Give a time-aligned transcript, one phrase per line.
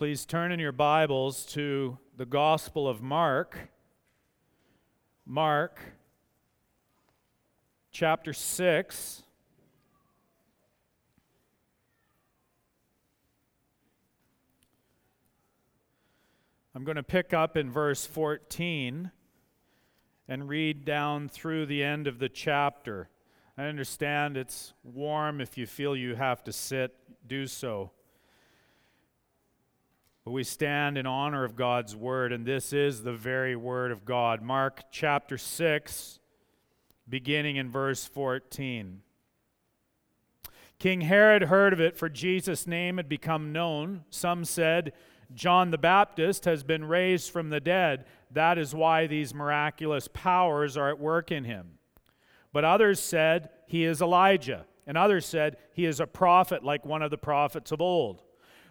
[0.00, 3.68] Please turn in your Bibles to the Gospel of Mark.
[5.26, 5.78] Mark
[7.92, 9.22] chapter 6.
[16.74, 19.10] I'm going to pick up in verse 14
[20.26, 23.10] and read down through the end of the chapter.
[23.58, 25.42] I understand it's warm.
[25.42, 26.96] If you feel you have to sit,
[27.26, 27.90] do so.
[30.24, 34.04] But we stand in honor of God's word, and this is the very word of
[34.04, 34.42] God.
[34.42, 36.18] Mark chapter 6,
[37.08, 39.00] beginning in verse 14.
[40.78, 44.04] King Herod heard of it, for Jesus' name had become known.
[44.10, 44.92] Some said,
[45.32, 48.04] John the Baptist has been raised from the dead.
[48.30, 51.78] That is why these miraculous powers are at work in him.
[52.52, 54.66] But others said, He is Elijah.
[54.86, 58.22] And others said, He is a prophet like one of the prophets of old.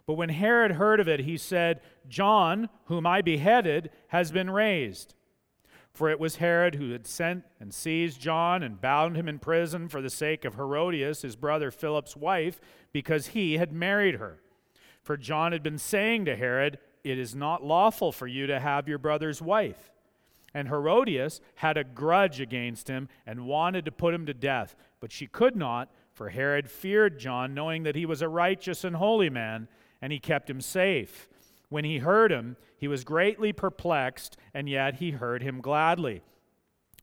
[0.09, 5.13] But when Herod heard of it, he said, John, whom I beheaded, has been raised.
[5.93, 9.87] For it was Herod who had sent and seized John and bound him in prison
[9.87, 12.59] for the sake of Herodias, his brother Philip's wife,
[12.91, 14.41] because he had married her.
[15.03, 18.87] For John had been saying to Herod, It is not lawful for you to have
[18.87, 19.91] your brother's wife.
[20.55, 25.11] And Herodias had a grudge against him and wanted to put him to death, but
[25.11, 29.29] she could not, for Herod feared John, knowing that he was a righteous and holy
[29.29, 29.67] man
[30.01, 31.27] and he kept him safe.
[31.69, 36.21] When he heard him, he was greatly perplexed, and yet he heard him gladly.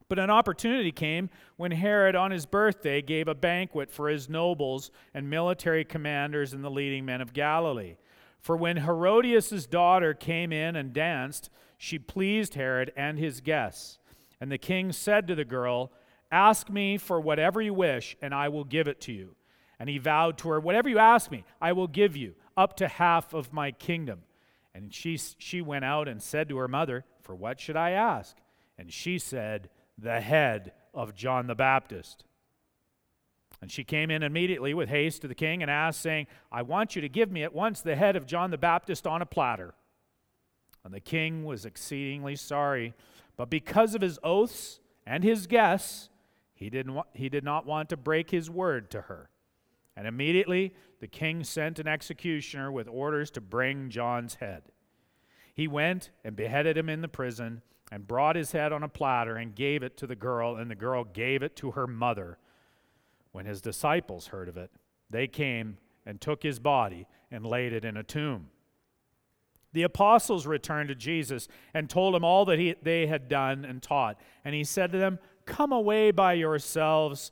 [0.09, 4.89] But an opportunity came when Herod, on his birthday, gave a banquet for his nobles
[5.13, 7.97] and military commanders and the leading men of Galilee.
[8.39, 13.99] For when Herodias' daughter came in and danced, she pleased Herod and his guests.
[14.39, 15.91] And the king said to the girl,
[16.31, 19.35] Ask me for whatever you wish, and I will give it to you.
[19.79, 22.87] And he vowed to her, Whatever you ask me, I will give you up to
[22.87, 24.23] half of my kingdom.
[24.73, 28.35] And she, she went out and said to her mother, For what should I ask?
[28.77, 32.23] And she said, The head of John the Baptist.
[33.61, 36.95] And she came in immediately with haste to the king and asked, saying, I want
[36.95, 39.73] you to give me at once the head of John the Baptist on a platter.
[40.83, 42.93] And the king was exceedingly sorry,
[43.35, 46.09] but because of his oaths and his guests,
[46.53, 49.29] he, didn't wa- he did not want to break his word to her.
[49.97, 54.61] And immediately the king sent an executioner with orders to bring John's head.
[55.55, 59.35] He went and beheaded him in the prison and brought his head on a platter
[59.35, 62.37] and gave it to the girl, and the girl gave it to her mother.
[63.31, 64.69] When his disciples heard of it,
[65.09, 68.49] they came and took his body and laid it in a tomb.
[69.73, 73.81] The apostles returned to Jesus and told him all that he, they had done and
[73.81, 74.19] taught.
[74.45, 77.31] And he said to them, Come away by yourselves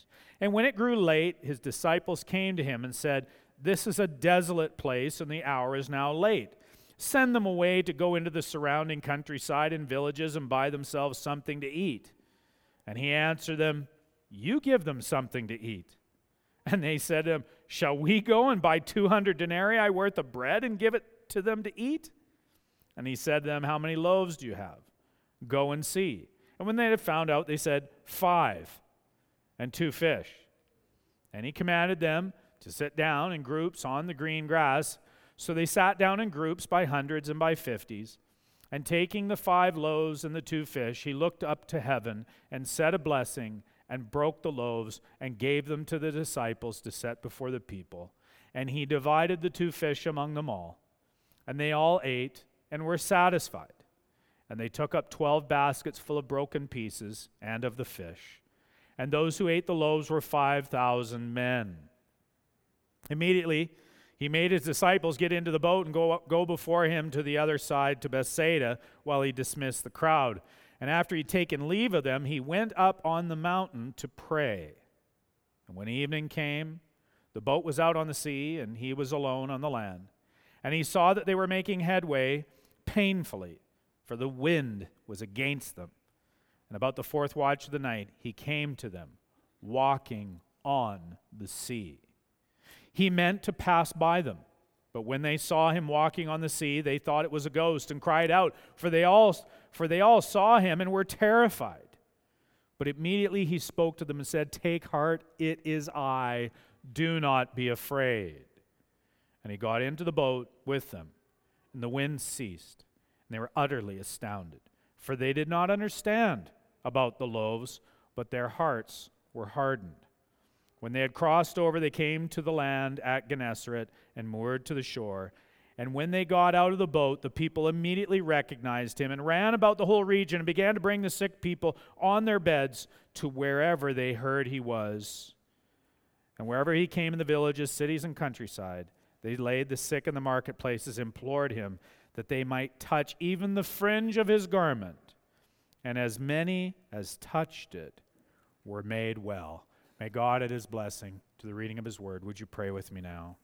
[0.41, 3.27] And when it grew late, his disciples came to him and said,
[3.61, 6.49] This is a desolate place, and the hour is now late.
[6.97, 11.61] Send them away to go into the surrounding countryside and villages and buy themselves something
[11.61, 12.11] to eat.
[12.87, 13.87] And he answered them,
[14.31, 15.95] You give them something to eat.
[16.65, 20.63] And they said to him, Shall we go and buy 200 denarii worth of bread
[20.63, 22.11] and give it to them to eat?
[22.97, 24.79] And he said to them, How many loaves do you have?
[25.47, 26.27] Go and see.
[26.59, 28.81] And when they had found out, they said, Five
[29.61, 30.27] and two fish.
[31.31, 34.97] And he commanded them to sit down in groups on the green grass.
[35.37, 38.17] So they sat down in groups by hundreds and by fifties.
[38.71, 42.67] And taking the five loaves and the two fish, he looked up to heaven and
[42.67, 47.21] said a blessing and broke the loaves and gave them to the disciples to set
[47.21, 48.13] before the people.
[48.55, 50.81] And he divided the two fish among them all.
[51.45, 53.83] And they all ate and were satisfied.
[54.49, 58.40] And they took up twelve baskets full of broken pieces and of the fish
[59.01, 61.75] and those who ate the loaves were 5,000 men.
[63.09, 63.71] Immediately,
[64.19, 67.35] he made his disciples get into the boat and go, go before him to the
[67.35, 70.39] other side to Bethsaida while he dismissed the crowd.
[70.79, 74.75] And after he'd taken leave of them, he went up on the mountain to pray.
[75.67, 76.81] And when evening came,
[77.33, 80.09] the boat was out on the sea, and he was alone on the land.
[80.63, 82.45] And he saw that they were making headway
[82.85, 83.61] painfully,
[84.05, 85.89] for the wind was against them.
[86.71, 89.09] And about the fourth watch of the night, he came to them,
[89.61, 91.99] walking on the sea.
[92.93, 94.37] He meant to pass by them,
[94.93, 97.91] But when they saw him walking on the sea, they thought it was a ghost
[97.91, 99.35] and cried out, for they all,
[99.69, 101.97] for they all saw him and were terrified.
[102.77, 106.51] But immediately he spoke to them and said, Take heart, it is I.
[106.93, 108.45] Do not be afraid.
[109.43, 111.09] And he got into the boat with them,
[111.73, 112.85] and the wind ceased,
[113.27, 114.61] and they were utterly astounded,
[114.97, 116.49] for they did not understand
[116.83, 117.81] about the loaves,
[118.15, 119.95] but their hearts were hardened.
[120.79, 124.73] When they had crossed over, they came to the land at Gennesaret and moored to
[124.73, 125.31] the shore.
[125.77, 129.53] And when they got out of the boat, the people immediately recognized him and ran
[129.53, 133.27] about the whole region and began to bring the sick people on their beds to
[133.27, 135.33] wherever they heard he was.
[136.37, 138.87] And wherever he came in the villages, cities, and countryside,
[139.21, 141.79] they laid the sick in the marketplaces, implored him
[142.15, 144.97] that they might touch even the fringe of his garment.
[145.83, 148.01] And as many as touched it
[148.65, 149.65] were made well.
[149.99, 152.23] May God add his blessing to the reading of his word.
[152.23, 153.37] Would you pray with me now?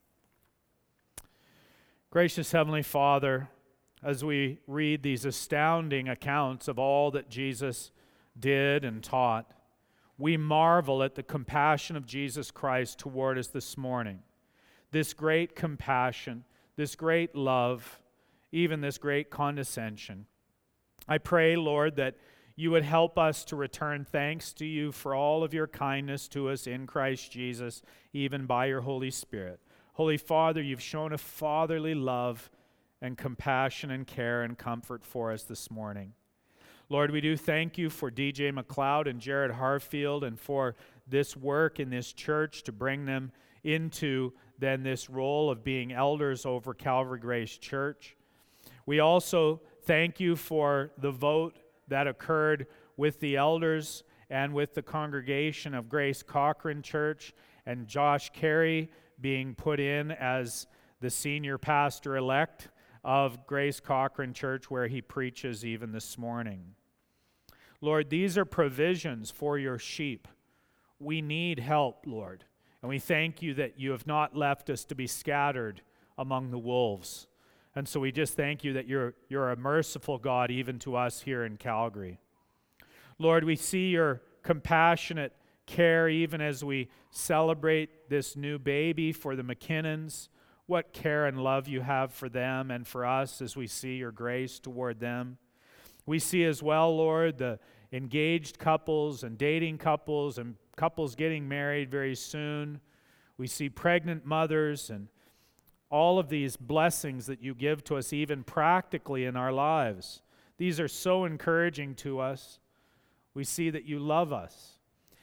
[2.10, 3.50] Gracious Heavenly Father,
[4.04, 7.92] as we read these astounding accounts of all that Jesus
[8.40, 9.52] did and taught,
[10.18, 14.20] we marvel at the compassion of Jesus Christ toward us this morning.
[14.92, 16.44] This great compassion,
[16.76, 18.00] this great love,
[18.52, 20.26] even this great condescension.
[21.08, 22.16] I pray, Lord, that
[22.56, 26.50] you would help us to return thanks to you for all of your kindness to
[26.50, 27.82] us in Christ Jesus,
[28.14, 29.60] even by your Holy Spirit.
[29.94, 32.50] Holy Father, you've shown a fatherly love
[33.02, 36.14] and compassion and care and comfort for us this morning.
[36.90, 40.76] Lord, we do thank you for DJ McLeod and Jared Harfield and for
[41.08, 43.32] this work in this church to bring them
[43.64, 48.16] into then this role of being elders over Calvary Grace Church.
[48.86, 51.58] We also thank you for the vote
[51.88, 52.68] that occurred
[52.98, 57.34] with the elders and with the congregation of Grace Cochrane Church
[57.66, 58.92] and Josh Carey
[59.22, 60.68] being put in as
[61.00, 62.68] the senior pastor elect
[63.06, 66.76] of Grace Cochrane Church, where he preaches even this morning.
[67.80, 70.28] Lord, these are provisions for your sheep.
[71.00, 72.44] We need help, Lord.
[72.82, 75.82] And we thank you that you have not left us to be scattered
[76.18, 77.28] among the wolves.
[77.78, 81.22] And so we just thank you that you're, you're a merciful God even to us
[81.22, 82.18] here in Calgary.
[83.20, 85.32] Lord, we see your compassionate
[85.68, 90.30] care even as we celebrate this new baby for the McKinnons.
[90.66, 94.12] What care and love you have for them and for us as we see your
[94.12, 95.38] grace toward them.
[96.08, 97.60] We see as well, Lord, the
[97.92, 102.82] engaged couples and dating couples and couples getting married very soon.
[103.38, 105.10] We see pregnant mothers and
[105.90, 110.22] all of these blessings that you give to us, even practically in our lives.
[110.58, 112.60] These are so encouraging to us.
[113.34, 114.80] We see that you love us.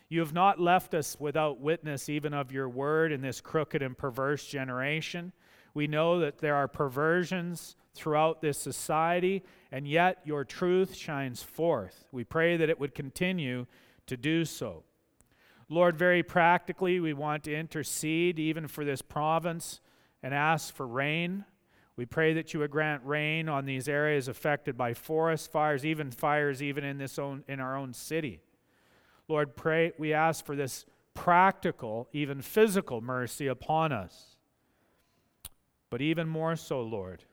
[0.09, 3.99] You have not left us without witness, even of your word in this crooked and
[3.99, 5.33] perverse generation.
[5.75, 12.07] We know that there are perversions throughout this society, and yet your truth shines forth.
[12.13, 13.67] We pray that it would continue
[14.07, 14.85] to do so.
[15.69, 19.81] Lord, very practically, we want to intercede even for this province
[20.25, 21.45] and ask for rain.
[21.97, 26.11] We pray that you would grant rain on these areas affected by forest fires, even
[26.11, 28.41] fires even in this own in our own city.
[29.29, 34.39] Lord, pray we ask for this practical, even physical mercy upon us.
[35.91, 37.25] But even more so, Lord,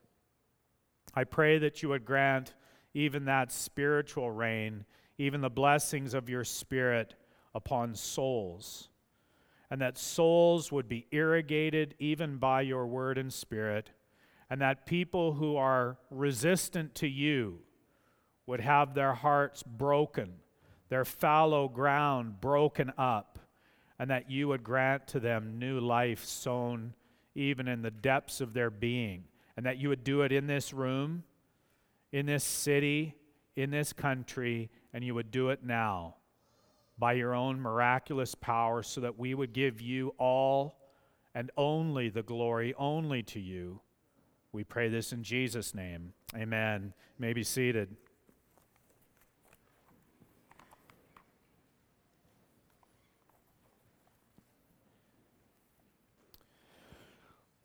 [1.14, 2.54] I pray that you would grant
[2.94, 4.84] even that spiritual rain,
[5.16, 7.14] even the blessings of your spirit
[7.54, 8.90] upon souls
[9.72, 13.90] and that souls would be irrigated even by your word and spirit,
[14.50, 17.58] and that people who are resistant to you
[18.44, 20.34] would have their hearts broken,
[20.90, 23.38] their fallow ground broken up,
[23.98, 26.92] and that you would grant to them new life sown
[27.34, 29.24] even in the depths of their being,
[29.56, 31.24] and that you would do it in this room,
[32.12, 33.14] in this city,
[33.56, 36.16] in this country, and you would do it now
[36.98, 40.78] by your own miraculous power so that we would give you all
[41.34, 43.80] and only the glory, only to you.
[44.52, 46.12] We pray this in Jesus' name.
[46.36, 46.92] Amen.
[47.18, 47.96] You may be seated.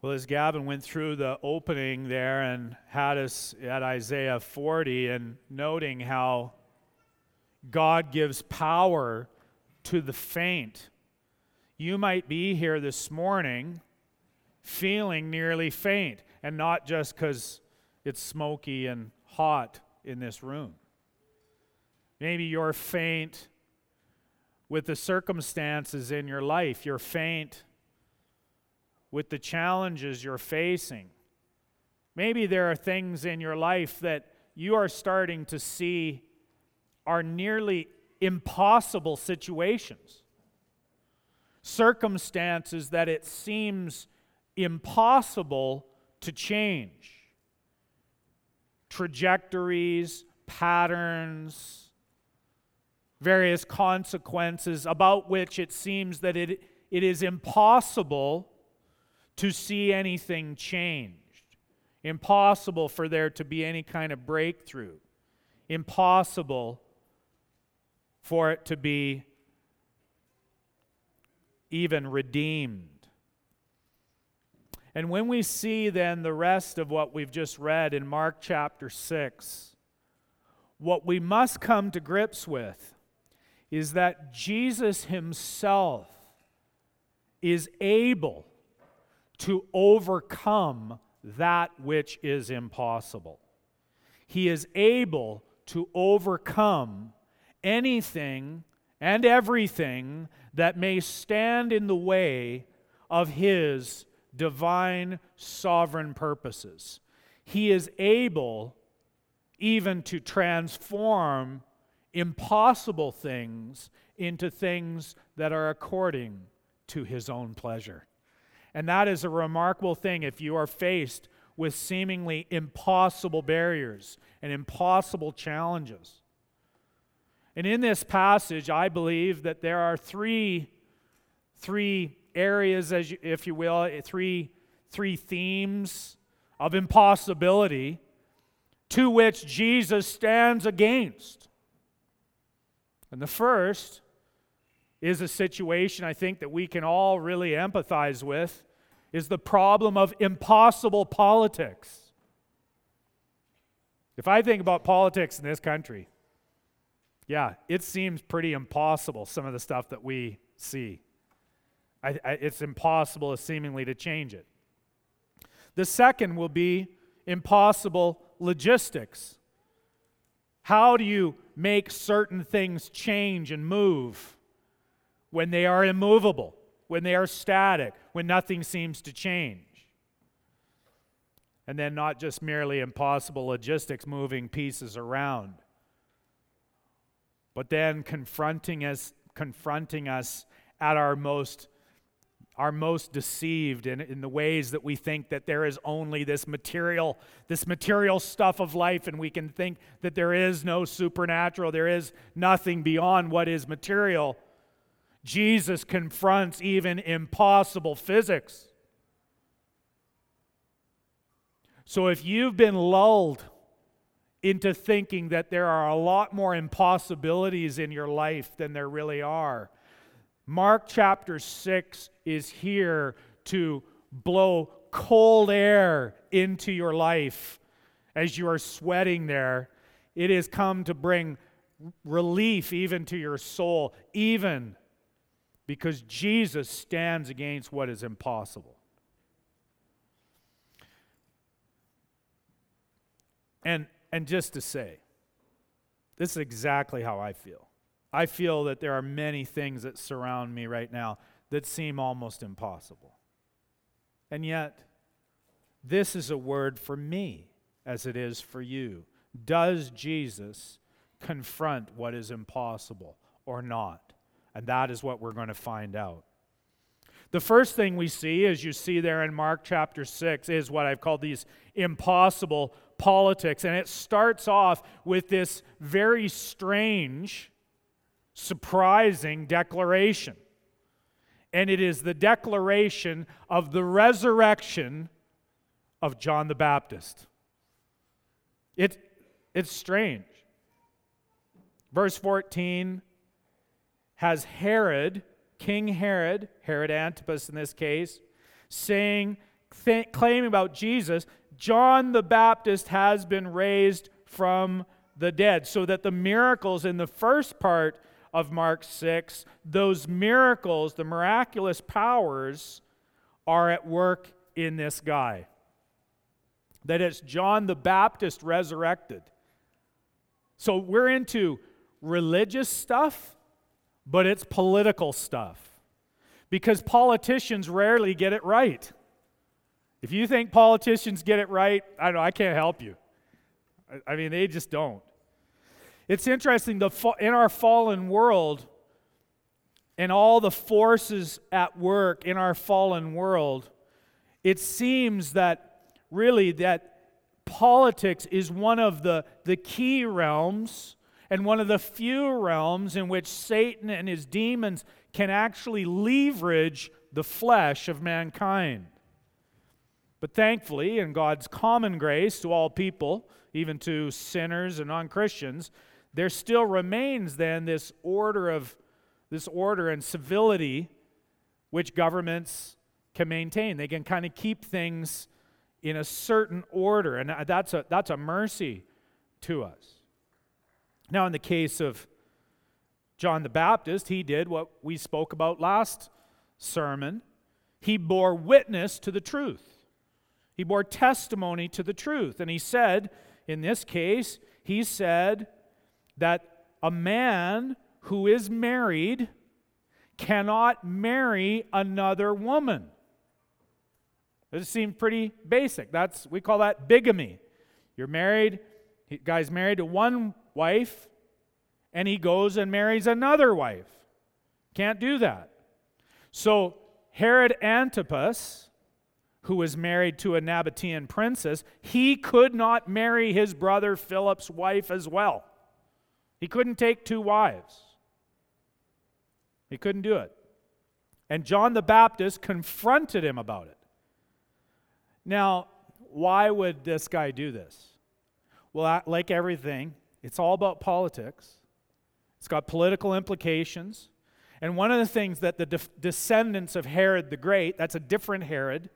[0.01, 5.37] Well, as Gavin went through the opening there and had us at Isaiah 40 and
[5.49, 6.53] noting how
[7.69, 9.29] God gives power
[9.83, 10.89] to the faint.
[11.77, 13.81] You might be here this morning
[14.61, 17.61] feeling nearly faint, and not just because
[18.03, 20.73] it's smoky and hot in this room.
[22.19, 23.47] Maybe you're faint
[24.67, 27.63] with the circumstances in your life, you're faint
[29.11, 31.09] with the challenges you're facing,
[32.17, 36.23] Maybe there are things in your life that you are starting to see
[37.07, 37.87] are nearly
[38.21, 40.23] impossible situations.
[41.61, 44.07] Circumstances that it seems
[44.55, 45.85] impossible
[46.21, 47.13] to change.
[48.89, 51.89] Trajectories, patterns,
[53.19, 56.61] various consequences about which it seems that it,
[56.91, 58.49] it is impossible
[59.37, 61.17] to see anything changed,
[62.03, 64.95] Impossible for there to be any kind of breakthrough.
[65.67, 66.81] Impossible
[68.27, 69.23] for it to be
[71.71, 73.07] even redeemed.
[74.93, 78.89] And when we see then the rest of what we've just read in Mark chapter
[78.89, 79.77] 6,
[80.77, 82.95] what we must come to grips with
[83.71, 86.09] is that Jesus himself
[87.41, 88.45] is able
[89.37, 93.39] to overcome that which is impossible.
[94.25, 97.13] He is able to overcome
[97.63, 98.63] anything
[98.99, 102.65] and everything that may stand in the way
[103.09, 106.99] of His divine sovereign purposes.
[107.43, 108.75] He is able
[109.59, 111.63] even to transform
[112.13, 116.41] impossible things into things that are according
[116.87, 118.07] to His own pleasure.
[118.73, 124.51] And that is a remarkable thing if you are faced with seemingly impossible barriers and
[124.51, 126.16] impossible challenges.
[127.57, 130.69] And in this passage, I believe that there are three,
[131.57, 134.51] three areas, as you, if you will, three,
[134.91, 136.17] three themes
[136.59, 137.99] of impossibility
[138.89, 141.49] to which Jesus stands against.
[143.11, 144.01] And the first
[145.01, 148.63] is a situation I think that we can all really empathize with
[149.11, 152.11] is the problem of impossible politics.
[154.15, 156.07] If I think about politics in this country,
[157.27, 161.01] yeah, it seems pretty impossible, some of the stuff that we see.
[162.03, 164.45] I, I, it's impossible seemingly to change it.
[165.75, 166.87] The second will be
[167.25, 169.37] impossible logistics.
[170.63, 174.37] How do you make certain things change and move
[175.29, 176.57] when they are immovable?
[176.87, 179.61] when they are static, when nothing seems to change.
[181.67, 185.55] And then not just merely impossible logistics moving pieces around,
[187.57, 190.45] but then confronting us, confronting us
[190.79, 191.69] at our most
[192.55, 196.47] are most deceived in, in the ways that we think that there is only this
[196.47, 201.71] material this material stuff of life and we can think that there is no supernatural
[201.71, 204.37] there is nothing beyond what is material
[205.23, 208.67] Jesus confronts even impossible physics.
[211.85, 213.43] So if you've been lulled
[214.43, 219.21] into thinking that there are a lot more impossibilities in your life than there really
[219.21, 219.69] are,
[220.49, 227.59] Mark chapter 6 is here to blow cold air into your life
[228.15, 229.69] as you are sweating there.
[230.15, 231.37] It has come to bring
[232.05, 234.77] relief even to your soul, even
[235.67, 238.77] because Jesus stands against what is impossible.
[243.65, 244.99] And, and just to say,
[246.17, 247.67] this is exactly how I feel.
[248.11, 251.17] I feel that there are many things that surround me right now
[251.49, 253.17] that seem almost impossible.
[254.31, 254.79] And yet,
[255.83, 257.51] this is a word for me
[257.85, 259.05] as it is for you.
[259.45, 260.79] Does Jesus
[261.19, 264.13] confront what is impossible or not?
[264.55, 266.23] And that is what we're going to find out.
[267.31, 270.85] The first thing we see, as you see there in Mark chapter 6, is what
[270.85, 271.45] I've called these
[271.75, 273.63] impossible politics.
[273.63, 277.51] And it starts off with this very strange,
[278.33, 280.35] surprising declaration.
[281.53, 285.09] And it is the declaration of the resurrection
[286.01, 287.27] of John the Baptist.
[288.75, 288.97] It,
[289.53, 290.25] it's strange.
[291.91, 293.01] Verse 14
[294.15, 295.23] has Herod,
[295.57, 298.19] King Herod, Herod Antipas in this case,
[298.69, 299.37] saying,
[299.85, 301.25] th- claiming about Jesus,
[301.57, 304.85] John the Baptist has been raised from
[305.17, 305.67] the dead.
[305.67, 307.99] So that the miracles in the first part
[308.33, 312.81] of Mark 6, those miracles, the miraculous powers,
[313.45, 315.47] are at work in this guy.
[316.85, 319.23] That it's John the Baptist resurrected.
[320.57, 321.59] So we're into
[322.01, 323.37] religious stuff
[324.09, 325.59] but it's political stuff.
[326.49, 328.89] Because politicians rarely get it right.
[330.01, 332.95] If you think politicians get it right, I know, I can't help you.
[333.91, 335.01] I, I mean, they just don't.
[336.07, 336.89] It's interesting, the,
[337.19, 338.65] in our fallen world,
[339.97, 343.69] and all the forces at work in our fallen world,
[344.43, 346.99] it seems that really that
[347.45, 350.95] politics is one of the, the key realms
[351.29, 356.91] and one of the few realms in which Satan and his demons can actually leverage
[357.11, 358.87] the flesh of mankind.
[360.19, 365.71] But thankfully, in God's common grace to all people, even to sinners and non Christians,
[366.13, 368.75] there still remains then this order of
[369.29, 370.89] this order and civility
[371.69, 372.77] which governments
[373.13, 373.77] can maintain.
[373.77, 375.27] They can kind of keep things
[375.83, 378.83] in a certain order, and that's a, that's a mercy
[379.41, 380.01] to us.
[381.11, 382.07] Now, in the case of
[383.17, 386.09] John the Baptist, he did what we spoke about last
[386.57, 387.21] sermon.
[387.79, 389.76] He bore witness to the truth.
[390.57, 392.39] He bore testimony to the truth.
[392.39, 393.11] And he said,
[393.47, 395.47] in this case, he said
[396.17, 396.41] that
[396.83, 399.29] a man who is married
[400.17, 402.87] cannot marry another woman.
[404.51, 405.91] This seems pretty basic.
[405.91, 407.39] That's we call that bigamy.
[407.95, 408.59] You're married,
[409.23, 411.07] guy's married to one wife,
[411.93, 413.87] and he goes and marries another wife.
[414.73, 415.51] Can't do that.
[416.31, 416.77] So
[417.11, 418.66] Herod Antipas,
[419.47, 424.91] who was married to a Nabatean princess, he could not marry his brother Philip's wife
[424.91, 425.45] as well.
[426.41, 427.79] He couldn't take two wives.
[429.69, 430.33] He couldn't do it.
[431.29, 433.77] And John the Baptist confronted him about it.
[435.25, 435.67] Now,
[436.11, 437.87] why would this guy do this?
[438.73, 441.53] Well, like everything, it's all about politics.
[442.37, 444.09] It's got political implications.
[444.59, 447.99] And one of the things that the de- descendants of Herod the Great, that's a
[447.99, 448.89] different Herod.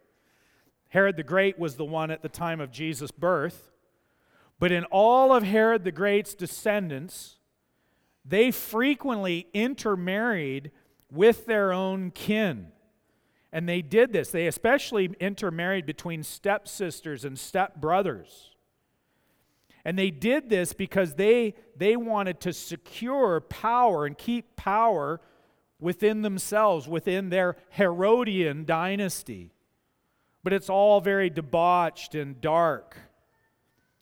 [0.92, 3.72] Herod the Great was the one at the time of Jesus' birth.
[4.60, 7.38] But in all of Herod the Great's descendants,
[8.26, 10.72] they frequently intermarried
[11.10, 12.68] with their own kin.
[13.54, 14.32] And they did this.
[14.32, 18.50] They especially intermarried between stepsisters and stepbrothers.
[19.86, 25.22] And they did this because they, they wanted to secure power and keep power
[25.80, 29.52] within themselves, within their Herodian dynasty.
[30.44, 32.98] But it's all very debauched and dark.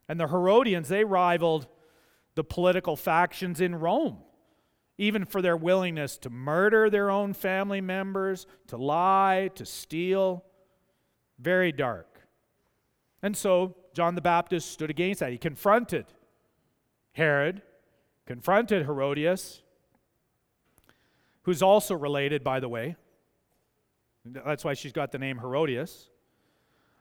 [0.07, 1.67] And the Herodians, they rivaled
[2.35, 4.19] the political factions in Rome,
[4.97, 10.45] even for their willingness to murder their own family members, to lie, to steal.
[11.37, 12.21] Very dark.
[13.21, 15.31] And so John the Baptist stood against that.
[15.31, 16.05] He confronted
[17.13, 17.61] Herod,
[18.25, 19.61] confronted Herodias,
[21.43, 22.95] who's also related, by the way.
[24.23, 26.09] That's why she's got the name Herodias.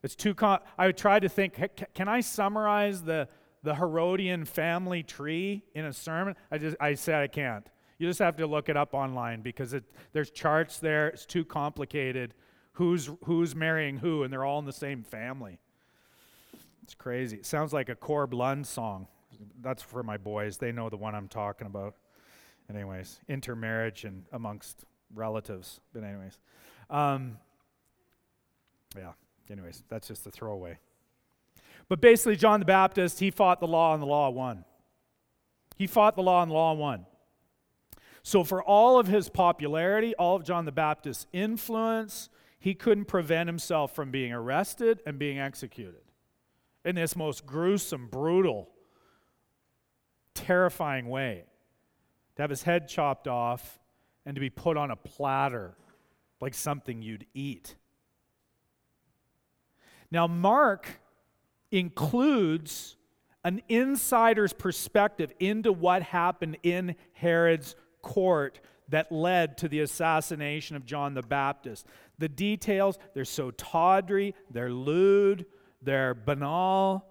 [0.03, 0.35] It's too.
[0.35, 1.61] Con- I tried to think.
[1.95, 3.29] Can I summarize the
[3.63, 6.37] the Herodian family tree in a sermon?
[6.51, 7.69] I just I said I can't.
[7.99, 11.09] You just have to look it up online because it, there's charts there.
[11.09, 12.35] It's too complicated.
[12.73, 15.59] Who's who's marrying who, and they're all in the same family.
[16.85, 17.39] It's crazy.
[17.39, 19.09] It sounds like a Corb Lund song.
[19.61, 20.59] That's for my boys.
[20.59, 21.97] They know the one I'm talking about.
[22.71, 24.85] Anyways, intermarriage and amongst
[25.15, 25.81] relatives.
[25.93, 26.39] But anyways,
[26.89, 27.37] um,
[28.97, 29.13] yeah.
[29.51, 30.79] Anyways, that's just a throwaway.
[31.89, 34.65] But basically, John the Baptist, he fought the law and the law won.
[35.77, 37.07] He fought the law and the law won.
[38.23, 43.49] So, for all of his popularity, all of John the Baptist's influence, he couldn't prevent
[43.49, 46.03] himself from being arrested and being executed
[46.85, 48.69] in this most gruesome, brutal,
[50.35, 51.45] terrifying way.
[52.37, 53.79] To have his head chopped off
[54.27, 55.75] and to be put on a platter
[56.41, 57.77] like something you'd eat.
[60.11, 60.89] Now, Mark
[61.71, 62.97] includes
[63.45, 70.87] an insider's perspective into what happened in Herod's court that led to the assassination of
[70.87, 71.87] John the Baptist.
[72.19, 75.47] The details, they're so tawdry, they're lewd,
[75.83, 77.07] they're banal.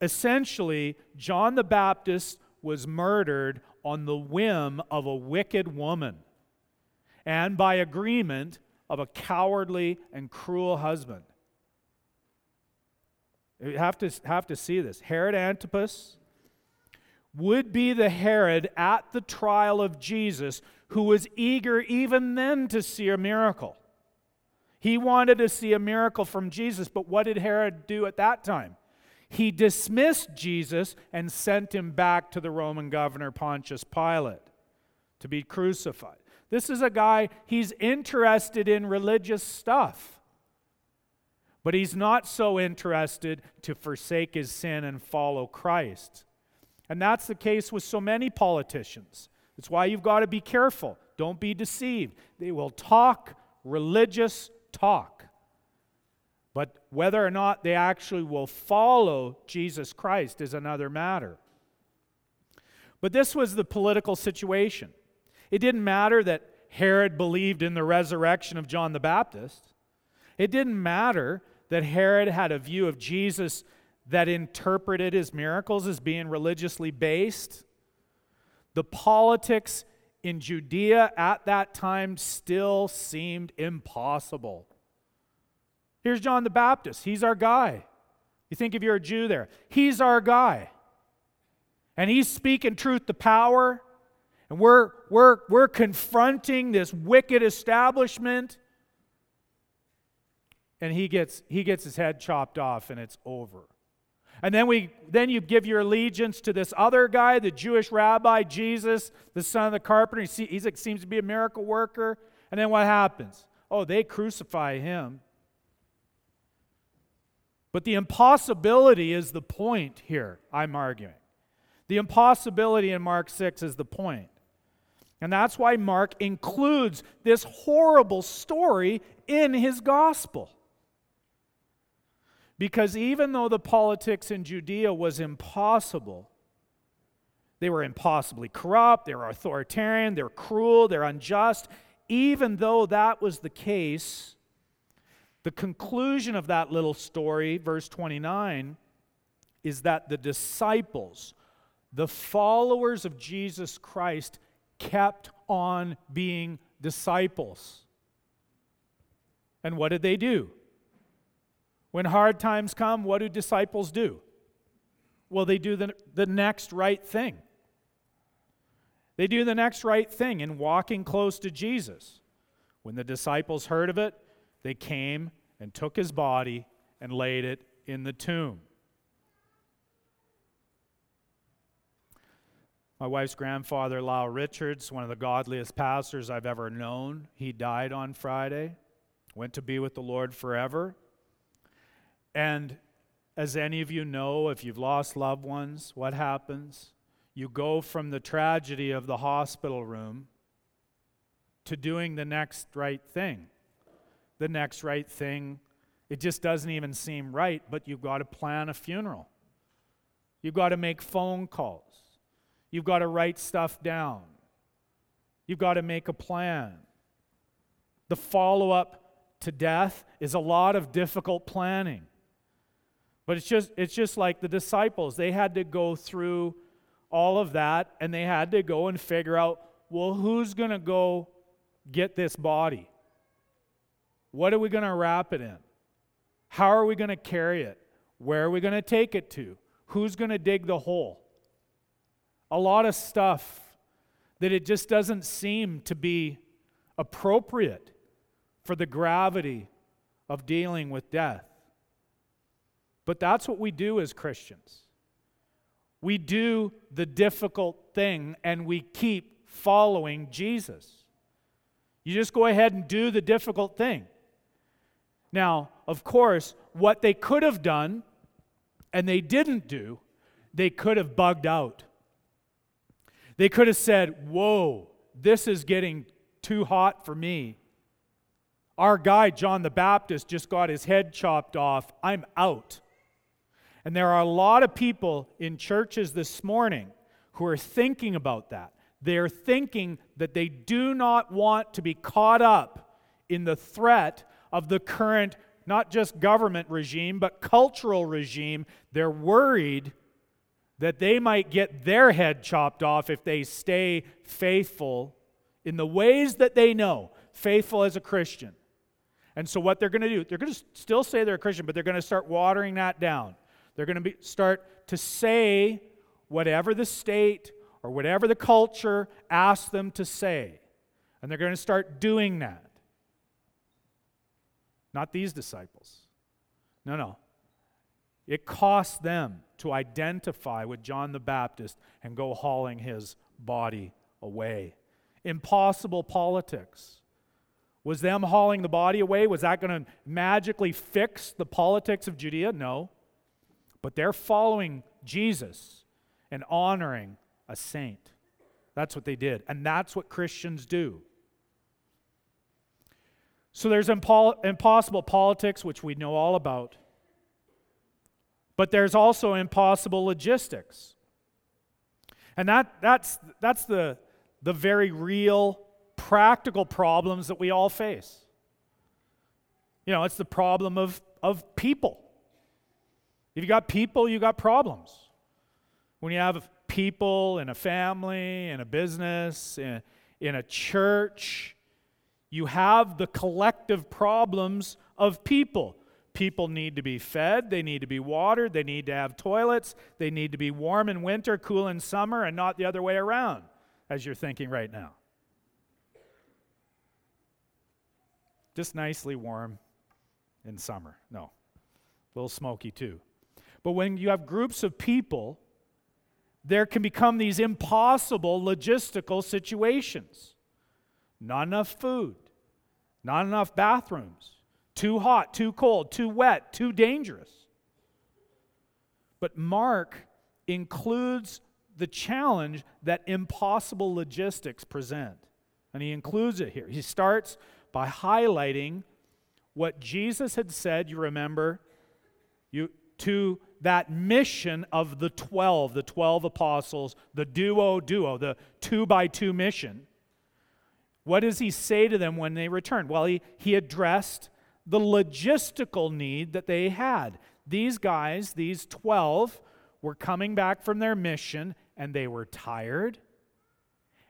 [0.00, 6.16] Essentially, John the Baptist was murdered on the whim of a wicked woman
[7.24, 8.58] and by agreement
[8.90, 11.22] of a cowardly and cruel husband.
[13.64, 15.00] You have to, have to see this.
[15.00, 16.16] Herod Antipas
[17.36, 22.82] would be the Herod at the trial of Jesus who was eager even then to
[22.82, 23.76] see a miracle.
[24.78, 28.44] He wanted to see a miracle from Jesus, but what did Herod do at that
[28.44, 28.76] time?
[29.28, 34.42] He dismissed Jesus and sent him back to the Roman governor Pontius Pilate
[35.20, 36.18] to be crucified.
[36.50, 40.13] This is a guy, he's interested in religious stuff.
[41.64, 46.24] But he's not so interested to forsake his sin and follow Christ.
[46.88, 49.30] And that's the case with so many politicians.
[49.56, 50.98] That's why you've got to be careful.
[51.16, 52.14] Don't be deceived.
[52.38, 55.24] They will talk religious talk.
[56.52, 61.38] But whether or not they actually will follow Jesus Christ is another matter.
[63.00, 64.90] But this was the political situation.
[65.50, 69.72] It didn't matter that Herod believed in the resurrection of John the Baptist.
[70.38, 73.64] It didn't matter that Herod had a view of Jesus
[74.06, 77.64] that interpreted his miracles as being religiously based.
[78.74, 79.84] The politics
[80.22, 84.66] in Judea at that time still seemed impossible.
[86.02, 87.04] Here's John the Baptist.
[87.04, 87.84] He's our guy.
[88.50, 90.70] You think if you're a Jew there, he's our guy.
[91.96, 93.80] And he's speaking truth to power.
[94.50, 98.58] And we're, we're, we're confronting this wicked establishment.
[100.84, 103.62] And he gets, he gets his head chopped off, and it's over.
[104.42, 108.42] And then, we, then you give your allegiance to this other guy, the Jewish rabbi,
[108.42, 110.30] Jesus, the son of the carpenter.
[110.30, 112.18] He, he seems to be a miracle worker.
[112.50, 113.46] And then what happens?
[113.70, 115.20] Oh, they crucify him.
[117.72, 121.14] But the impossibility is the point here, I'm arguing.
[121.88, 123.86] The impossibility in Mark 6 is the.
[125.22, 130.50] And that's why Mark includes this horrible story in his gospel.
[132.58, 136.30] Because even though the politics in Judea was impossible,
[137.60, 141.68] they were impossibly corrupt, they were authoritarian, they're cruel, they're unjust.
[142.08, 144.36] Even though that was the case,
[145.42, 148.76] the conclusion of that little story, verse 29,
[149.62, 151.34] is that the disciples,
[151.92, 154.38] the followers of Jesus Christ,
[154.78, 157.84] kept on being disciples.
[159.62, 160.50] And what did they do?
[161.94, 164.20] When hard times come, what do disciples do?
[165.30, 167.36] Well, they do the, the next right thing.
[169.16, 172.18] They do the next right thing in walking close to Jesus.
[172.82, 174.12] When the disciples heard of it,
[174.64, 175.30] they came
[175.60, 176.66] and took his body
[177.00, 178.58] and laid it in the tomb.
[182.98, 187.92] My wife's grandfather, Lyle Richards, one of the godliest pastors I've ever known, he died
[187.92, 188.78] on Friday,
[189.36, 190.96] went to be with the Lord forever.
[192.34, 192.76] And
[193.36, 196.92] as any of you know, if you've lost loved ones, what happens?
[197.34, 200.28] You go from the tragedy of the hospital room
[201.64, 203.46] to doing the next right thing.
[204.38, 205.60] The next right thing,
[206.08, 209.28] it just doesn't even seem right, but you've got to plan a funeral.
[210.42, 211.82] You've got to make phone calls.
[212.70, 214.22] You've got to write stuff down.
[215.46, 216.74] You've got to make a plan.
[218.08, 219.00] The follow up
[219.40, 222.06] to death is a lot of difficult planning.
[223.26, 225.16] But it's just, it's just like the disciples.
[225.16, 226.54] They had to go through
[227.10, 229.60] all of that and they had to go and figure out
[229.90, 231.28] well, who's going to go
[231.90, 232.88] get this body?
[234.32, 235.56] What are we going to wrap it in?
[236.48, 237.78] How are we going to carry it?
[238.18, 239.56] Where are we going to take it to?
[239.86, 241.20] Who's going to dig the hole?
[242.50, 243.60] A lot of stuff
[244.40, 246.38] that it just doesn't seem to be
[246.98, 247.92] appropriate
[248.64, 249.68] for the gravity
[250.28, 251.44] of dealing with death.
[253.06, 254.80] But that's what we do as Christians.
[256.00, 261.04] We do the difficult thing and we keep following Jesus.
[262.04, 264.06] You just go ahead and do the difficult thing.
[265.32, 268.02] Now, of course, what they could have done
[268.92, 269.98] and they didn't do,
[270.52, 271.84] they could have bugged out.
[273.36, 274.88] They could have said, Whoa,
[275.20, 276.06] this is getting
[276.42, 277.56] too hot for me.
[278.76, 281.92] Our guy, John the Baptist, just got his head chopped off.
[282.02, 282.80] I'm out.
[283.84, 286.88] And there are a lot of people in churches this morning
[287.32, 288.72] who are thinking about that.
[289.02, 294.68] They're thinking that they do not want to be caught up in the threat of
[294.68, 298.64] the current, not just government regime, but cultural regime.
[298.92, 299.92] They're worried
[300.78, 305.14] that they might get their head chopped off if they stay faithful
[305.64, 308.54] in the ways that they know, faithful as a Christian.
[309.36, 311.66] And so, what they're going to do, they're going to still say they're a Christian,
[311.66, 313.34] but they're going to start watering that down.
[313.74, 315.82] They're going to start to say
[316.28, 320.60] whatever the state or whatever the culture asks them to say.
[321.20, 322.70] And they're going to start doing that.
[324.92, 326.06] Not these disciples.
[326.86, 327.18] No, no.
[328.26, 334.74] It cost them to identify with John the Baptist and go hauling his body away.
[335.24, 337.00] Impossible politics.
[337.82, 342.16] Was them hauling the body away, was that going to magically fix the politics of
[342.16, 342.52] Judea?
[342.52, 342.90] No.
[343.84, 345.84] But they're following Jesus
[346.30, 347.18] and honoring
[347.50, 348.12] a saint.
[348.74, 349.42] That's what they did.
[349.46, 351.02] And that's what Christians do.
[353.52, 356.78] So there's impo- impossible politics, which we know all about.
[358.56, 360.94] But there's also impossible logistics.
[362.38, 363.98] And that, that's, that's the,
[364.42, 365.60] the very real,
[365.96, 368.16] practical problems that we all face.
[369.84, 372.00] You know, it's the problem of, of people.
[373.34, 374.90] If you got people, you got problems.
[376.00, 379.82] When you have people in a family, in a business, in,
[380.20, 381.56] in a church,
[382.30, 385.76] you have the collective problems of people.
[386.12, 389.74] People need to be fed, they need to be watered, they need to have toilets,
[389.98, 392.94] they need to be warm in winter, cool in summer, and not the other way
[392.94, 393.42] around,
[393.90, 394.92] as you're thinking right now.
[398.54, 399.58] Just nicely warm
[400.46, 400.96] in summer.
[401.10, 403.00] No, a little smoky too.
[403.64, 405.40] But when you have groups of people,
[406.44, 410.34] there can become these impossible logistical situations.
[411.20, 412.16] Not enough food,
[413.02, 414.32] not enough bathrooms.
[414.74, 417.30] Too hot, too cold, too wet, too dangerous.
[419.20, 419.96] But Mark
[420.46, 421.40] includes
[421.76, 425.16] the challenge that impossible logistics present.
[425.72, 426.68] And he includes it here.
[426.68, 427.38] He starts
[427.72, 428.82] by highlighting
[429.54, 431.60] what Jesus had said, you remember,
[432.50, 438.86] you, to that mission of the 12, the 12 apostles, the duo duo, the two
[438.86, 439.86] by two mission.
[441.04, 442.88] What does he say to them when they return?
[442.88, 444.28] Well, he, he addressed
[444.66, 447.18] the logistical need that they had.
[447.46, 449.40] These guys, these 12,
[449.80, 452.98] were coming back from their mission and they were tired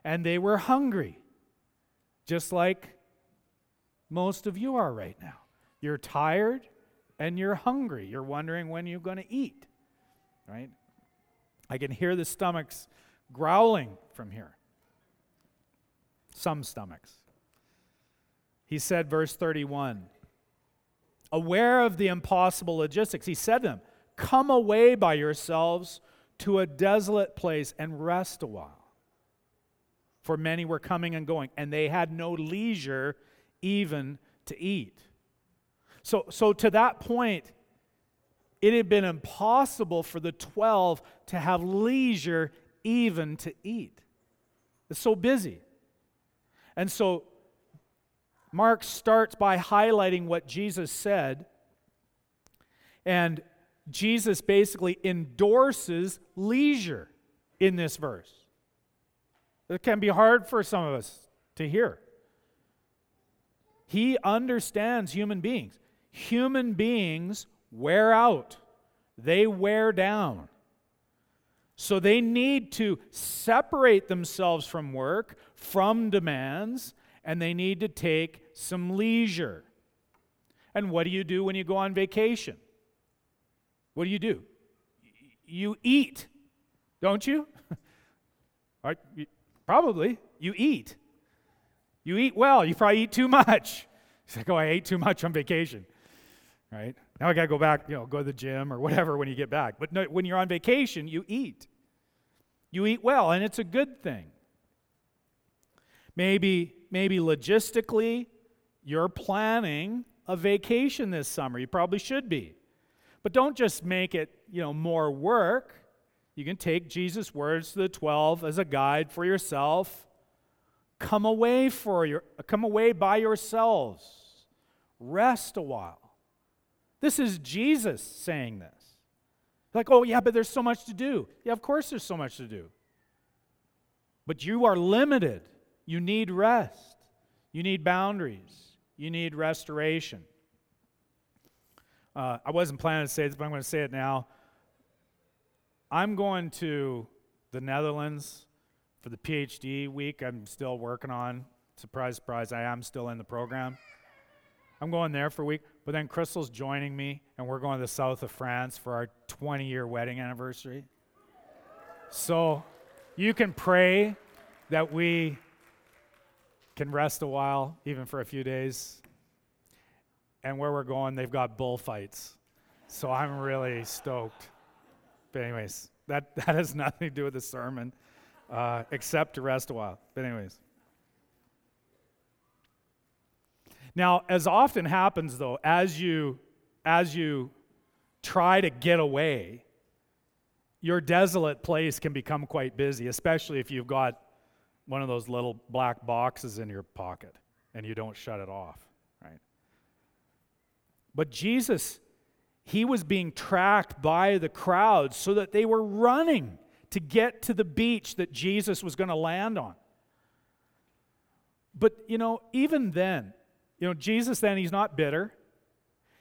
[0.03, 1.19] and they were hungry,
[2.25, 2.89] just like
[4.09, 5.39] most of you are right now.
[5.79, 6.67] You're tired
[7.19, 8.07] and you're hungry.
[8.07, 9.65] You're wondering when you're going to eat,
[10.47, 10.69] right?
[11.69, 12.87] I can hear the stomachs
[13.31, 14.55] growling from here
[16.35, 17.13] some stomachs.
[18.67, 20.07] He said, verse 31,
[21.31, 23.81] aware of the impossible logistics, he said to them,
[24.15, 26.01] Come away by yourselves
[26.39, 28.93] to a desolate place and rest a while.
[30.21, 33.15] For many were coming and going, and they had no leisure
[33.61, 34.99] even to eat.
[36.05, 37.51] So, so to that point,
[38.61, 42.51] it had been impossible for the 12 to have leisure
[42.83, 44.01] even to eat.
[44.87, 45.61] It's so busy.
[46.75, 47.23] And so
[48.51, 51.47] Mark starts by highlighting what Jesus said.
[53.03, 53.41] And
[53.89, 57.09] Jesus basically endorses leisure
[57.59, 58.31] in this verse.
[59.69, 61.97] It can be hard for some of us to hear.
[63.87, 65.79] He understands human beings.
[66.15, 68.55] Human beings wear out,
[69.17, 70.47] they wear down.
[71.75, 76.93] So they need to separate themselves from work, from demands,
[77.25, 79.65] and they need to take some leisure.
[80.73, 82.55] And what do you do when you go on vacation?
[83.93, 84.41] What do you do?
[85.45, 86.27] You eat,
[87.01, 87.45] don't you?
[89.65, 90.17] probably.
[90.39, 90.95] You eat.
[92.05, 92.63] You eat well.
[92.63, 93.85] You probably eat too much.
[94.27, 95.85] It's like, oh, I ate too much on vacation,
[96.71, 96.95] right?
[97.19, 99.27] Now I got to go back, you know, go to the gym or whatever when
[99.27, 99.75] you get back.
[99.79, 101.67] But no, when you're on vacation, you eat.
[102.71, 104.25] You eat well, and it's a good thing.
[106.15, 108.27] Maybe, maybe logistically,
[108.83, 111.59] you're planning a vacation this summer.
[111.59, 112.55] You probably should be.
[113.23, 115.73] But don't just make it, you know, more work.
[116.35, 120.05] You can take Jesus' words to the 12 as a guide for yourself.
[120.99, 124.03] Come away for your come away by yourselves.
[124.99, 126.04] Rest a while.
[127.01, 128.97] This is Jesus saying this.
[129.73, 131.27] Like, oh yeah, but there's so much to do.
[131.43, 132.69] Yeah, of course there's so much to do.
[134.25, 135.41] But you are limited.
[135.85, 136.97] You need rest.
[137.51, 138.77] You need boundaries.
[138.97, 140.23] You need restoration.
[142.15, 144.27] Uh, I wasn't planning to say this, but I'm going to say it now.
[145.91, 147.07] I'm going to
[147.51, 148.45] the Netherlands
[149.01, 151.45] for the PhD week I'm still working on.
[151.75, 153.77] Surprise, surprise, I am still in the program.
[154.81, 157.81] I'm going there for a week, but then Crystal's joining me, and we're going to
[157.81, 160.83] the south of France for our 20 year wedding anniversary.
[162.09, 162.63] So
[163.15, 164.15] you can pray
[164.69, 165.37] that we
[166.75, 169.01] can rest a while, even for a few days.
[170.43, 172.35] And where we're going, they've got bullfights.
[172.87, 174.49] So I'm really stoked.
[175.31, 177.93] But, anyways, that, that has nothing to do with the sermon,
[178.51, 179.99] uh, except to rest a while.
[180.15, 180.59] But, anyways.
[183.95, 186.39] Now, as often happens though, as you
[186.85, 187.49] as you
[188.21, 189.63] try to get away,
[190.81, 194.19] your desolate place can become quite busy, especially if you've got
[194.85, 197.35] one of those little black boxes in your pocket
[197.73, 198.79] and you don't shut it off,
[199.23, 199.39] right?
[201.15, 201.99] But Jesus,
[202.63, 206.57] he was being tracked by the crowds so that they were running
[206.91, 209.75] to get to the beach that Jesus was going to land on.
[211.77, 213.33] But, you know, even then,
[213.77, 215.33] you know, Jesus then, he's not bitter.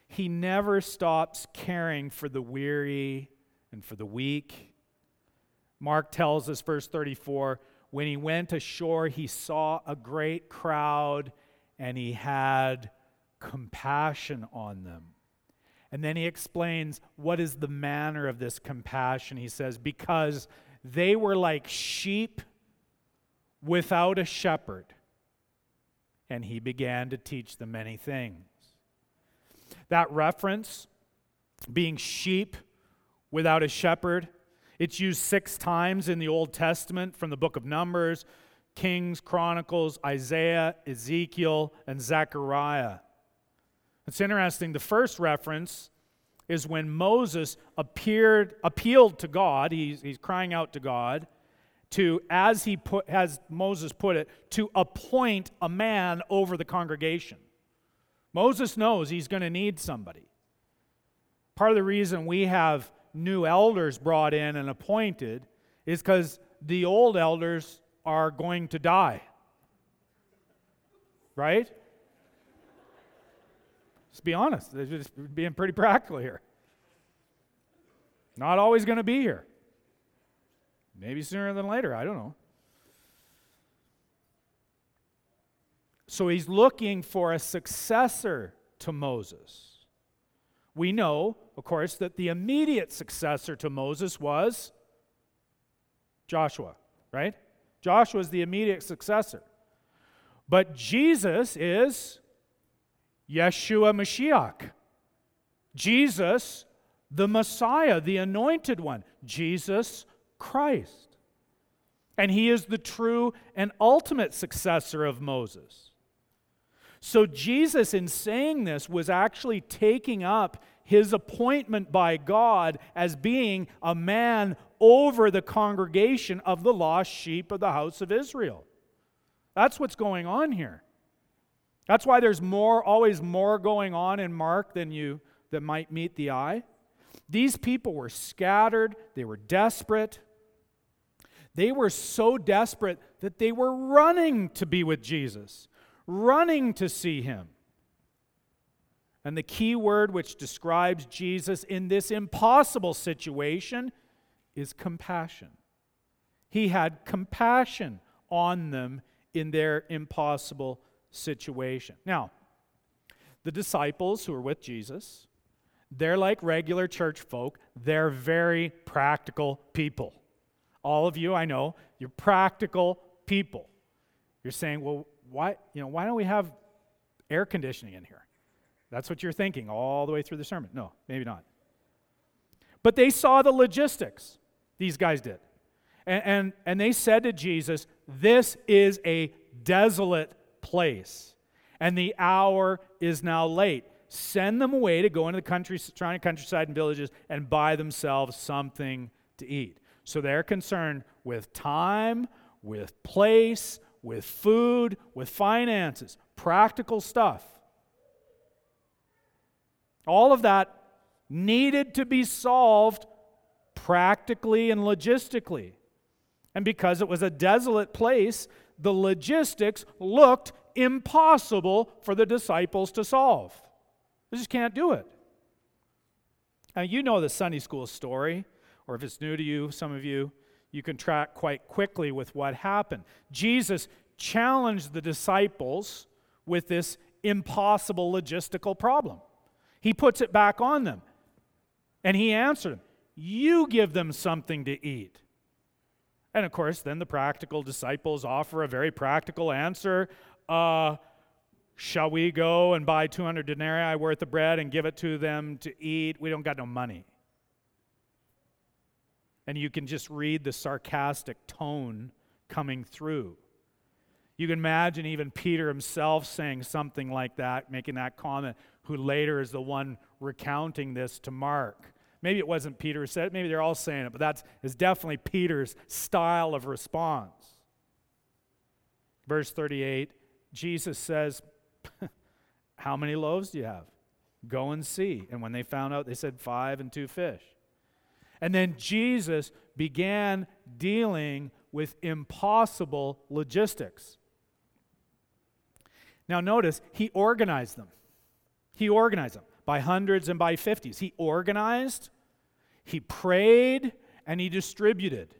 [0.07, 3.31] He never stops caring for the weary
[3.73, 4.75] and for the weak.
[5.81, 11.31] Mark tells us, verse 34 when he went ashore, he saw a great crowd
[11.79, 12.91] and he had
[13.39, 15.15] compassion on them.
[15.93, 19.37] And then he explains what is the manner of this compassion.
[19.37, 20.49] He says, Because
[20.83, 22.41] they were like sheep
[23.63, 24.94] without a shepherd.
[26.31, 28.47] And he began to teach them many things.
[29.89, 30.87] That reference,
[31.73, 32.57] being sheep
[33.31, 34.29] without a shepherd,
[34.79, 38.25] it's used six times in the Old Testament from the book of Numbers,
[38.75, 42.99] Kings, Chronicles, Isaiah, Ezekiel, and Zechariah.
[44.07, 44.73] It's interesting.
[44.73, 45.91] The first reference
[46.49, 49.73] is when Moses appeared, appealed to God.
[49.73, 51.27] He's, he's crying out to God
[51.95, 57.39] to, as he put, as Moses put it, to appoint a man over the congregation.
[58.33, 60.29] Moses knows he's going to need somebody.
[61.55, 65.47] Part of the reason we have new elders brought in and appointed
[65.87, 69.23] is because the old elders are going to die.
[71.37, 71.71] Right?
[74.11, 74.73] Let's be honest.
[74.73, 76.41] They're just being pretty practical here.
[78.37, 79.47] Not always going to be here.
[80.99, 81.95] Maybe sooner than later.
[81.95, 82.35] I don't know.
[86.07, 89.87] So he's looking for a successor to Moses.
[90.75, 94.73] We know, of course, that the immediate successor to Moses was
[96.27, 96.77] Joshua,
[97.13, 97.35] right?
[97.81, 99.43] Joshua is the immediate successor.
[100.49, 102.21] But Jesus is
[103.31, 104.71] Yeshua Mashiach.
[105.75, 106.65] Jesus,
[107.11, 109.05] the Messiah, the anointed one.
[109.25, 110.07] Jesus
[110.45, 111.17] Christ.
[112.19, 115.91] And he is the true and ultimate successor of Moses.
[117.01, 123.69] So, Jesus, in saying this, was actually taking up his appointment by God as being
[123.83, 128.65] a man over the congregation of the lost sheep of the house of Israel.
[129.55, 130.83] That's what's going on here.
[131.89, 136.17] That's why there's more, always more going on in Mark than you that might meet
[136.17, 136.65] the eye.
[137.31, 140.21] These people were scattered, they were desperate.
[141.55, 145.69] They were so desperate that they were running to be with Jesus
[146.07, 147.49] running to see him.
[149.25, 153.91] And the key word which describes Jesus in this impossible situation
[154.55, 155.49] is compassion.
[156.51, 159.01] He had compassion on them
[159.33, 161.97] in their impossible situation.
[162.05, 162.31] Now,
[163.45, 165.27] the disciples who are with Jesus,
[165.91, 167.59] they're like regular church folk.
[167.83, 170.13] They're very practical people.
[170.85, 173.69] All of you, I know, you're practical people.
[174.45, 176.53] You're saying, well, why, you know, why don't we have
[177.31, 178.27] air conditioning in here?
[178.91, 180.71] That's what you're thinking all the way through the sermon.
[180.73, 181.43] No, maybe not.
[182.83, 184.39] But they saw the logistics,
[184.79, 185.39] these guys did.
[186.07, 189.33] And, and, and they said to Jesus, This is a
[189.65, 191.35] desolate place,
[191.81, 193.85] and the hour is now late.
[194.09, 198.37] Send them away to go into the country, surrounding countryside and villages and buy themselves
[198.37, 199.79] something to eat.
[200.05, 202.29] So they're concerned with time,
[202.63, 207.43] with place, with food, with finances, practical stuff.
[210.07, 210.75] All of that
[211.31, 213.07] needed to be solved
[213.75, 215.73] practically and logistically.
[216.55, 218.47] And because it was a desolate place,
[218.79, 223.61] the logistics looked impossible for the disciples to solve.
[224.31, 225.07] They just can't do it.
[226.77, 228.45] Now, you know the Sunday school story,
[228.87, 230.33] or if it's new to you, some of you,
[230.71, 233.05] you can track quite quickly with what happened.
[233.31, 236.07] Jesus challenged the disciples
[236.47, 239.21] with this impossible logistical problem.
[239.81, 241.03] He puts it back on them.
[242.03, 242.81] And he answered them,
[243.15, 245.19] You give them something to eat.
[246.35, 250.09] And of course, then the practical disciples offer a very practical answer.
[250.49, 250.97] Uh,
[251.77, 255.59] shall we go and buy 200 denarii worth of bread and give it to them
[255.59, 256.21] to eat?
[256.21, 257.07] We don't got no money.
[259.47, 262.13] And you can just read the sarcastic tone
[262.49, 263.37] coming through.
[264.37, 269.41] You can imagine even Peter himself saying something like that, making that comment, who later
[269.41, 271.93] is the one recounting this to Mark.
[272.21, 274.75] Maybe it wasn't Peter who said it, maybe they're all saying it, but that is
[274.75, 277.45] definitely Peter's style of response.
[279.27, 280.11] Verse 38,
[280.53, 281.43] Jesus says,
[282.77, 283.85] How many loaves do you have?
[284.49, 285.27] Go and see.
[285.31, 287.43] And when they found out, they said, Five and two fish.
[288.41, 294.19] And then Jesus began dealing with impossible logistics.
[296.29, 297.89] Now, notice, he organized them.
[298.77, 300.99] He organized them by hundreds and by fifties.
[300.99, 302.11] He organized,
[302.85, 303.93] he prayed,
[304.27, 305.35] and he distributed.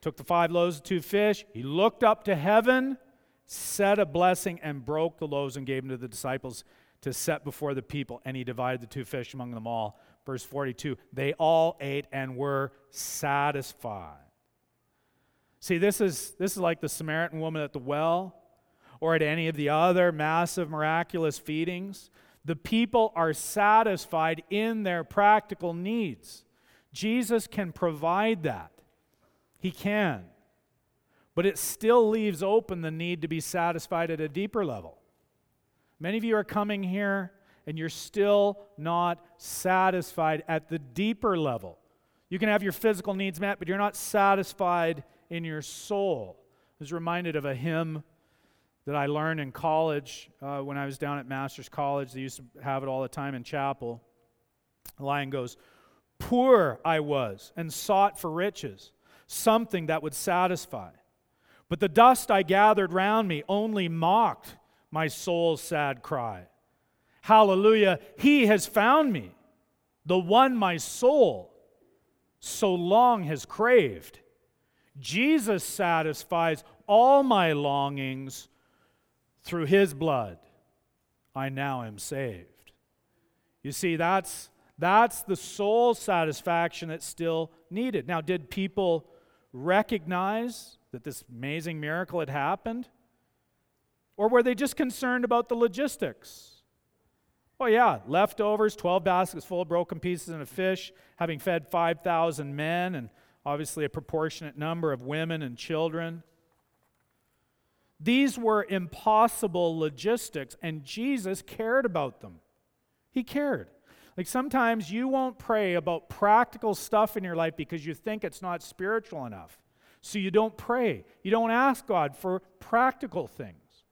[0.00, 2.96] Took the five loaves and two fish, he looked up to heaven,
[3.46, 6.64] said a blessing, and broke the loaves and gave them to the disciples
[7.02, 10.00] to set before the people, and he divided the two fish among them all.
[10.26, 14.16] Verse 42 They all ate and were satisfied.
[15.60, 18.34] See, this is, this is like the Samaritan woman at the well
[19.00, 22.10] or at any of the other massive miraculous feedings.
[22.44, 26.44] The people are satisfied in their practical needs.
[26.92, 28.72] Jesus can provide that.
[29.58, 30.24] He can.
[31.34, 34.98] But it still leaves open the need to be satisfied at a deeper level.
[35.98, 37.32] Many of you are coming here
[37.66, 41.78] and you're still not satisfied at the deeper level.
[42.28, 46.36] You can have your physical needs met, but you're not satisfied in your soul.
[46.38, 48.02] I was reminded of a hymn
[48.86, 52.12] that I learned in college uh, when I was down at Master's College.
[52.12, 54.02] They used to have it all the time in chapel.
[54.96, 55.56] The line goes,
[56.18, 58.92] Poor I was and sought for riches,
[59.26, 60.90] something that would satisfy.
[61.68, 64.56] But the dust I gathered round me only mocked
[64.90, 66.46] my soul's sad cry.
[67.22, 69.34] Hallelujah, he has found me,
[70.06, 71.52] the one my soul
[72.38, 74.20] so long has craved.
[74.98, 78.48] Jesus satisfies all my longings
[79.42, 80.38] through his blood,
[81.34, 82.72] I now am saved.
[83.62, 88.08] You see, that's, that's the soul satisfaction that's still needed.
[88.08, 89.06] Now, did people
[89.52, 92.88] recognize that this amazing miracle had happened?
[94.16, 96.49] Or were they just concerned about the logistics?
[97.62, 102.56] Oh, yeah, leftovers, 12 baskets full of broken pieces and a fish, having fed 5,000
[102.56, 103.10] men, and
[103.44, 106.22] obviously a proportionate number of women and children.
[108.00, 112.40] These were impossible logistics, and Jesus cared about them.
[113.12, 113.68] He cared.
[114.16, 118.40] Like sometimes you won't pray about practical stuff in your life because you think it's
[118.40, 119.58] not spiritual enough.
[120.00, 121.04] So you don't pray.
[121.22, 123.84] You don't ask God for practical things.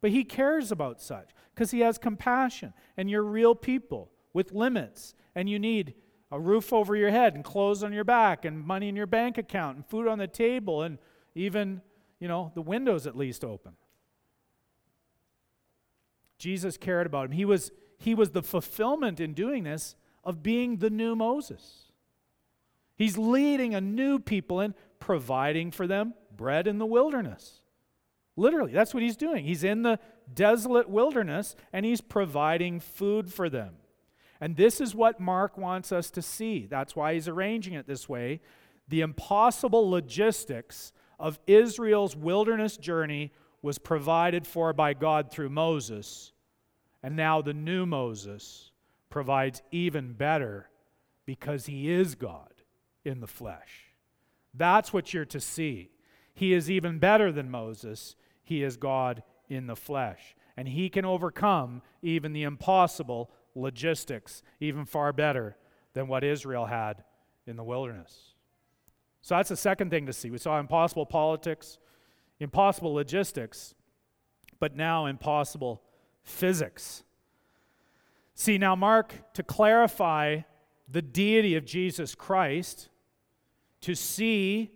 [0.00, 5.16] But He cares about such because He has compassion, and you're real people with limits,
[5.34, 5.94] and you need
[6.30, 9.38] a roof over your head, and clothes on your back, and money in your bank
[9.38, 10.98] account, and food on the table, and
[11.34, 11.82] even
[12.20, 13.72] you know, the windows at least open.
[16.38, 17.32] Jesus cared about him.
[17.32, 21.90] He was, he was the fulfillment in doing this of being the new Moses.
[22.94, 27.62] He's leading a new people and providing for them bread in the wilderness.
[28.36, 29.44] Literally, that's what he's doing.
[29.44, 29.98] He's in the
[30.34, 33.74] desolate wilderness and he's providing food for them.
[34.40, 36.66] And this is what Mark wants us to see.
[36.66, 38.40] That's why he's arranging it this way.
[38.88, 46.32] The impossible logistics of Israel's wilderness journey was provided for by God through Moses,
[47.02, 48.70] and now the new Moses
[49.10, 50.70] provides even better
[51.26, 52.54] because he is God
[53.04, 53.92] in the flesh.
[54.54, 55.90] That's what you're to see.
[56.32, 58.14] He is even better than Moses,
[58.44, 60.36] he is God in the flesh.
[60.56, 65.56] And he can overcome even the impossible logistics, even far better
[65.94, 67.04] than what Israel had
[67.46, 68.34] in the wilderness.
[69.22, 70.30] So that's the second thing to see.
[70.30, 71.78] We saw impossible politics,
[72.40, 73.74] impossible logistics,
[74.60, 75.82] but now impossible
[76.22, 77.02] physics.
[78.34, 80.40] See, now, Mark, to clarify
[80.88, 82.88] the deity of Jesus Christ,
[83.80, 84.70] to see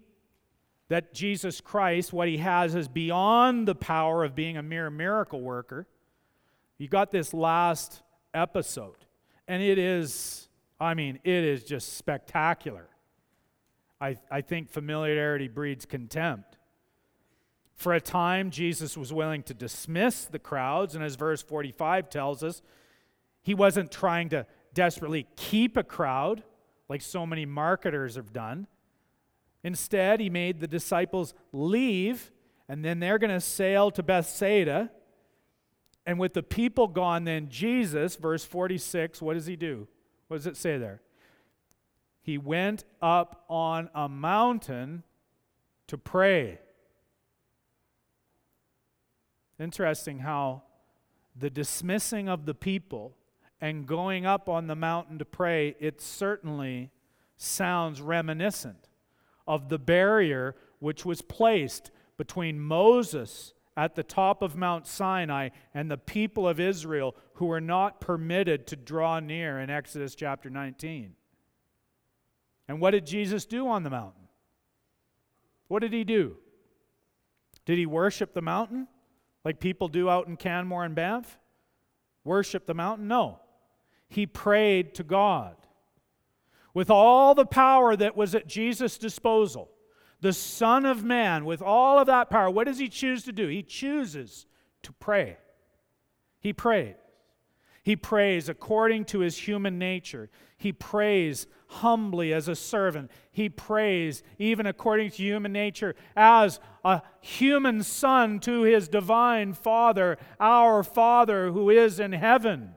[0.93, 5.40] that Jesus Christ, what he has, is beyond the power of being a mere miracle
[5.40, 5.86] worker.
[6.76, 8.03] You got this last
[8.34, 9.07] episode,
[9.49, 12.90] and it is, I mean, it is just spectacular.
[14.03, 16.59] I, I think familiarity breeds contempt.
[17.74, 22.43] For a time, Jesus was willing to dismiss the crowds, and as verse 45 tells
[22.43, 22.61] us,
[23.40, 26.43] he wasn't trying to desperately keep a crowd
[26.90, 28.66] like so many marketers have done.
[29.64, 32.32] Instead, he made the disciples leave,
[32.68, 34.90] and then they're going to sail to Bethsaida.
[36.04, 39.86] And with the people gone, then Jesus, verse 46, what does he do?
[40.28, 41.02] What does it say there?
[42.22, 45.02] he went up on a mountain
[45.88, 46.60] to pray.
[49.58, 50.62] Interesting how
[51.36, 53.16] the dismissing of the people
[53.60, 56.90] and going up on the mountain to pray, it certainly
[57.36, 58.88] sounds reminiscent
[59.47, 65.90] of the barrier which was placed between Moses at the top of Mount Sinai and
[65.90, 71.14] the people of Israel who were not permitted to draw near in Exodus chapter 19.
[72.68, 74.28] And what did Jesus do on the mountain?
[75.68, 76.36] What did he do?
[77.64, 78.88] Did he worship the mountain
[79.45, 81.38] like people do out in Canmore and Banff?
[82.24, 83.09] Worship the mountain?
[83.09, 83.40] No.
[84.09, 85.57] He prayed to God.
[86.74, 89.70] With all the power that was at Jesus' disposal,
[90.20, 93.48] the Son of Man, with all of that power, what does he choose to do?
[93.48, 94.46] He chooses
[94.82, 95.36] to pray.
[96.40, 96.94] He prays.
[97.82, 100.30] He prays according to his human nature.
[100.56, 103.10] He prays humbly as a servant.
[103.32, 110.18] He prays, even according to human nature, as a human son to his divine Father,
[110.38, 112.74] our Father who is in heaven.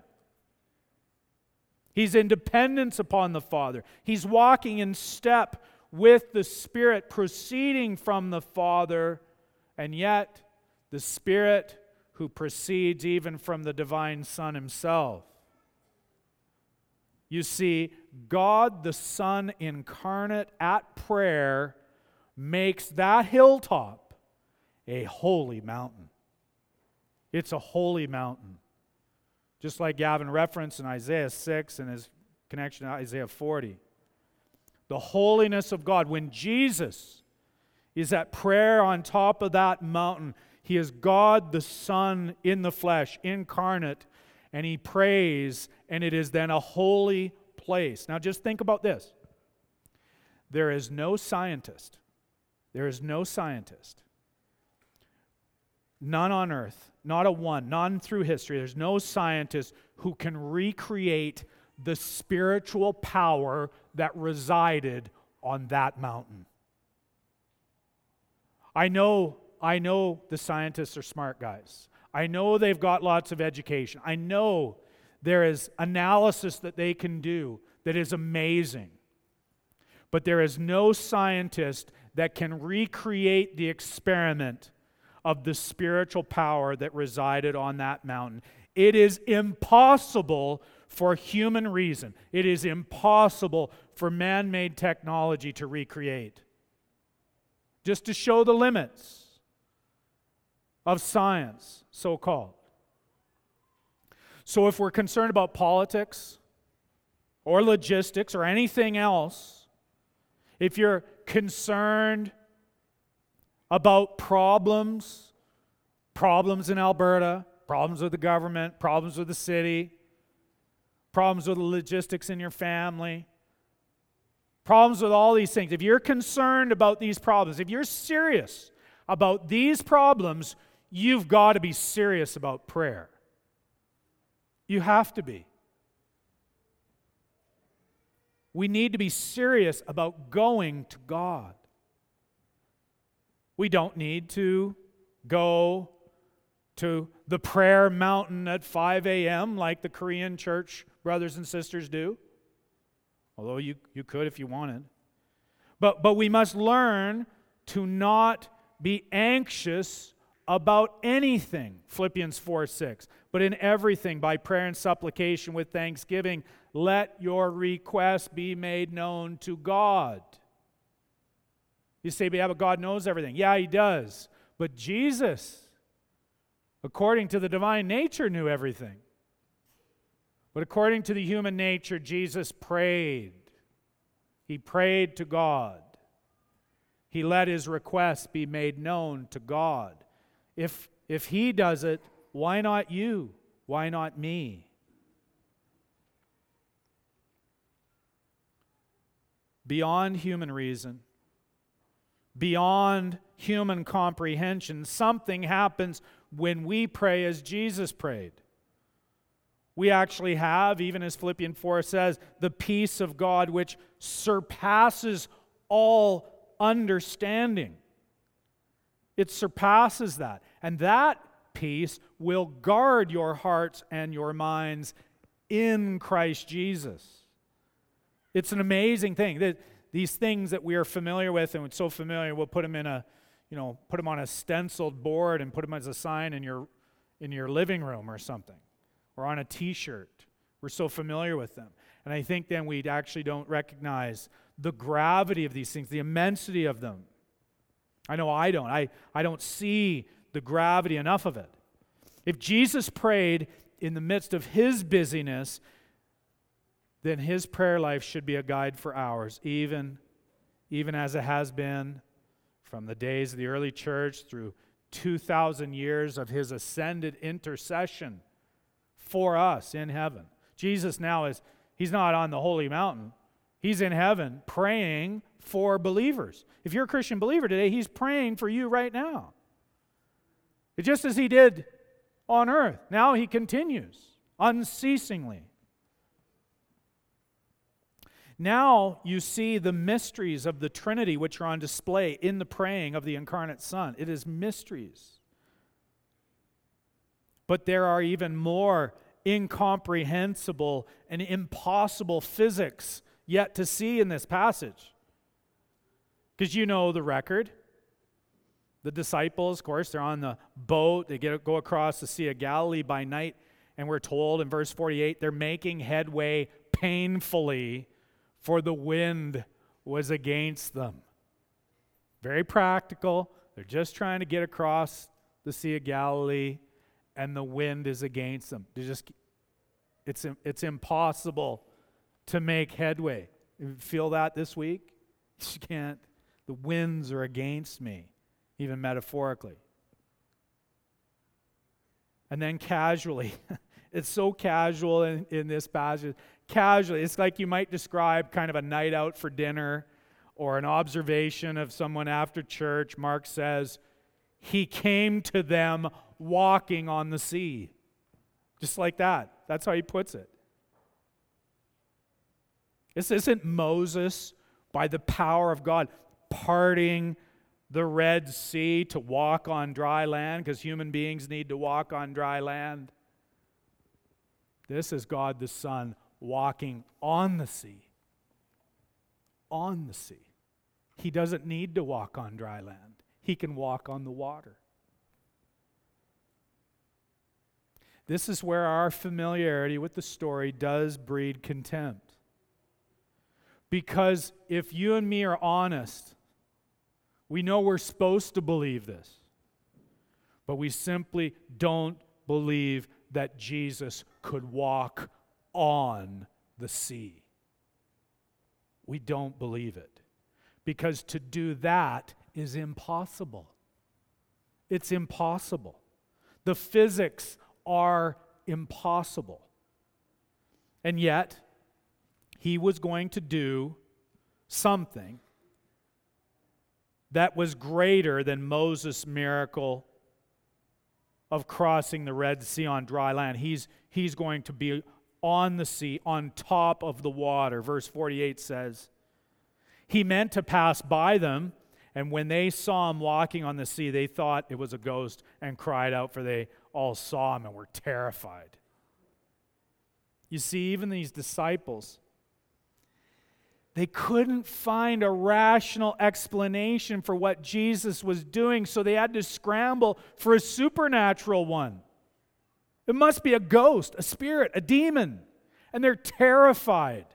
[1.96, 3.84] He's in dependence upon the Father.
[4.04, 9.22] He's walking in step with the Spirit proceeding from the Father,
[9.78, 10.42] and yet
[10.92, 11.78] the Spirit
[12.14, 15.24] who proceeds even from the divine Son himself.
[17.30, 17.94] You see,
[18.28, 21.76] God the Son incarnate at prayer
[22.36, 24.14] makes that hilltop
[24.88, 26.10] a holy mountain.
[27.32, 28.58] It's a holy mountain.
[29.62, 32.10] Just like Gavin referenced in Isaiah 6 and his
[32.50, 33.78] connection to Isaiah 40.
[34.88, 36.08] The holiness of God.
[36.08, 37.24] When Jesus
[37.96, 42.72] is at prayer on top of that mountain, he is God the Son in the
[42.72, 44.06] flesh, incarnate,
[44.52, 48.08] and he prays, and it is then a holy place.
[48.08, 49.14] Now, just think about this
[50.50, 52.00] there is no scientist,
[52.74, 54.04] there is no scientist,
[56.02, 61.44] none on earth, not a one, none through history, there's no scientist who can recreate
[61.84, 65.10] the spiritual power that resided
[65.44, 66.46] on that mountain.
[68.76, 71.90] I know I know the scientists are smart guys.
[72.14, 74.00] I know they've got lots of education.
[74.06, 74.78] I know
[75.22, 78.92] there is analysis that they can do that is amazing.
[80.12, 84.72] But there is no scientist that can recreate the experiment
[85.26, 88.44] of the spiritual power that resided on that mountain.
[88.76, 96.42] It is impossible for human reason, it is impossible for man made technology to recreate.
[97.84, 99.40] Just to show the limits
[100.86, 102.54] of science, so called.
[104.46, 106.38] So, if we're concerned about politics
[107.44, 109.68] or logistics or anything else,
[110.60, 112.32] if you're concerned
[113.72, 115.34] about problems,
[116.14, 119.92] problems in Alberta, problems with the government, problems with the city,
[121.12, 123.28] problems with the logistics in your family,
[124.64, 128.72] problems with all these things, if you're concerned about these problems, if you're serious
[129.08, 130.56] about these problems,
[130.90, 133.10] you've got to be serious about prayer.
[134.68, 135.46] You have to be.
[138.54, 141.54] We need to be serious about going to God.
[143.58, 144.76] We don't need to
[145.28, 145.90] go
[146.78, 149.58] to the prayer mountain at 5 a.m.
[149.58, 152.18] like the Korean church brothers and sisters do,
[153.38, 154.84] although you, you could if you wanted.
[155.80, 157.26] But, but we must learn
[157.68, 158.50] to not
[158.82, 160.14] be anxious
[160.48, 163.08] about anything, Philippians 4 6.
[163.32, 166.44] But in everything, by prayer and supplication with thanksgiving,
[166.74, 170.22] let your requests be made known to God.
[172.06, 173.36] You say, yeah, but God knows everything.
[173.36, 174.30] Yeah, He does.
[174.60, 175.60] But Jesus,
[176.84, 178.98] according to the divine nature, knew everything.
[180.54, 183.34] But according to the human nature, Jesus prayed.
[184.48, 185.82] He prayed to God.
[187.10, 189.96] He let his request be made known to God.
[190.56, 192.04] If, if he does it,
[192.34, 193.34] why not you?
[193.66, 194.68] Why not me?
[199.66, 201.00] Beyond human reason,
[202.38, 206.02] beyond human comprehension, something happens
[206.36, 208.34] when we pray as Jesus prayed.
[209.76, 215.28] We actually have, even as Philippians 4 says, the peace of God which surpasses
[215.68, 216.28] all
[216.60, 217.76] understanding.
[219.18, 220.44] It surpasses that.
[220.62, 221.20] And that
[221.54, 224.94] peace will guard your hearts and your minds
[225.50, 227.26] in Christ Jesus.
[228.34, 229.40] It's an amazing thing
[229.96, 233.06] these things that we are familiar with and so familiar, we'll put them in a,
[233.50, 236.44] you know, put them on a stenciled board and put them as a sign in
[236.44, 236.68] your
[237.22, 238.58] in your living room or something,
[239.16, 240.26] or on a t shirt.
[240.60, 241.70] We're so familiar with them.
[242.04, 244.28] And I think then we actually don't recognize
[244.58, 247.06] the gravity of these things, the immensity of them.
[248.10, 248.70] I know I don't.
[248.70, 251.50] I, I don't see the gravity enough of it.
[252.26, 253.48] If Jesus prayed
[253.80, 255.62] in the midst of his busyness,
[257.06, 260.00] then his prayer life should be a guide for ours, even,
[260.72, 262.02] even as it has been
[262.64, 264.56] from the days of the early church through
[264.90, 268.22] 2,000 years of his ascended intercession
[268.96, 270.26] for us in heaven.
[270.56, 271.44] Jesus now is,
[271.76, 273.14] he's not on the holy mountain,
[273.60, 276.44] he's in heaven praying for believers.
[276.64, 279.34] If you're a Christian believer today, he's praying for you right now.
[280.82, 281.66] Just as he did
[282.28, 282.80] on earth.
[282.90, 283.96] Now he continues
[284.40, 285.44] unceasingly.
[288.38, 292.96] Now you see the mysteries of the Trinity which are on display in the praying
[292.96, 293.96] of the incarnate Son.
[293.98, 295.20] It is mysteries.
[297.48, 298.94] But there are even more
[299.26, 304.94] incomprehensible and impossible physics yet to see in this passage.
[306.38, 307.52] Because you know the record.
[308.84, 311.08] The disciples, of course, they're on the boat.
[311.08, 313.36] They get, go across the Sea of Galilee by night.
[313.78, 317.88] And we're told in verse 48 they're making headway painfully,
[318.46, 319.44] for the wind
[319.84, 321.02] was against them.
[322.22, 323.32] Very practical.
[323.56, 325.10] They're just trying to get across
[325.46, 326.60] the Sea of Galilee,
[327.16, 328.68] and the wind is against them.
[328.76, 329.12] Just,
[330.06, 331.64] it's, it's impossible
[332.28, 333.30] to make headway.
[333.80, 334.92] Feel that this week?
[335.54, 336.00] You can't.
[336.46, 338.10] The winds are against me
[338.58, 339.58] even metaphorically.
[342.30, 343.34] And then casually,
[343.92, 346.16] it's so casual in, in this passage.
[346.48, 349.86] Casually, it's like you might describe kind of a night out for dinner
[350.36, 352.98] or an observation of someone after church.
[352.98, 353.80] Mark says,
[354.38, 355.88] He came to them
[356.20, 357.72] walking on the sea.
[358.60, 359.32] Just like that.
[359.48, 360.30] That's how he puts it.
[362.94, 364.34] This isn't Moses
[364.72, 365.90] by the power of God
[366.30, 367.18] parting
[367.70, 372.14] the Red Sea to walk on dry land because human beings need to walk on
[372.14, 372.92] dry land.
[374.70, 377.88] This is God the Son walking on the sea.
[379.50, 380.34] On the sea.
[380.98, 384.58] He doesn't need to walk on dry land, he can walk on the water.
[388.08, 392.18] This is where our familiarity with the story does breed contempt.
[393.72, 396.14] Because if you and me are honest,
[397.30, 399.10] we know we're supposed to believe this,
[400.46, 401.98] but we simply don't
[402.28, 405.10] believe that Jesus could walk
[405.56, 406.28] on
[406.60, 407.24] the sea.
[408.86, 410.02] We don't believe it
[410.66, 413.50] because to do that is impossible.
[414.70, 415.80] It's impossible.
[416.44, 419.48] The physics are impossible.
[420.84, 421.40] And yet,
[422.40, 423.76] he was going to do
[424.48, 425.20] something
[427.12, 429.88] that was greater than Moses' miracle
[431.32, 433.38] of crossing the Red Sea on dry land.
[433.38, 434.84] He's, he's going to be
[435.22, 437.62] on the sea, on top of the water.
[437.62, 438.90] Verse 48 says,
[439.88, 441.54] He meant to pass by them,
[441.94, 445.24] and when they saw him walking on the sea, they thought it was a ghost
[445.42, 448.58] and cried out, for they all saw him and were terrified.
[450.30, 452.00] You see, even these disciples,
[453.76, 459.24] they couldn't find a rational explanation for what Jesus was doing, so they had to
[459.24, 461.82] scramble for a supernatural one.
[462.88, 465.22] It must be a ghost, a spirit, a demon.
[465.74, 467.06] And they're terrified.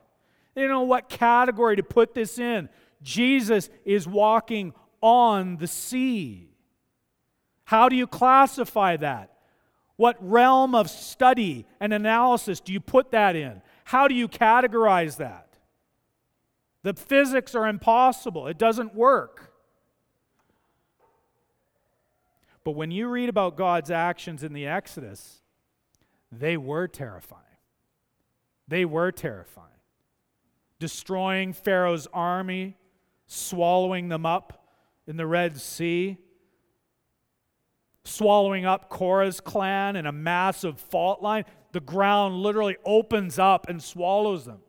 [0.55, 2.69] They don't know what category to put this in.
[3.03, 6.51] Jesus is walking on the sea.
[7.65, 9.31] How do you classify that?
[9.97, 13.63] What realm of study and analysis do you put that in?
[13.85, 15.47] How do you categorize that?
[16.83, 19.53] The physics are impossible, it doesn't work.
[22.65, 25.41] But when you read about God's actions in the Exodus,
[26.33, 27.43] they were terrifying.
[28.69, 29.67] They were terrifying.
[30.79, 32.77] Destroying Pharaoh's army,
[33.27, 34.65] swallowing them up
[35.07, 36.19] in the Red Sea,
[38.05, 41.45] swallowing up Korah's clan in a massive fault line.
[41.73, 44.61] The ground literally opens up and swallows them.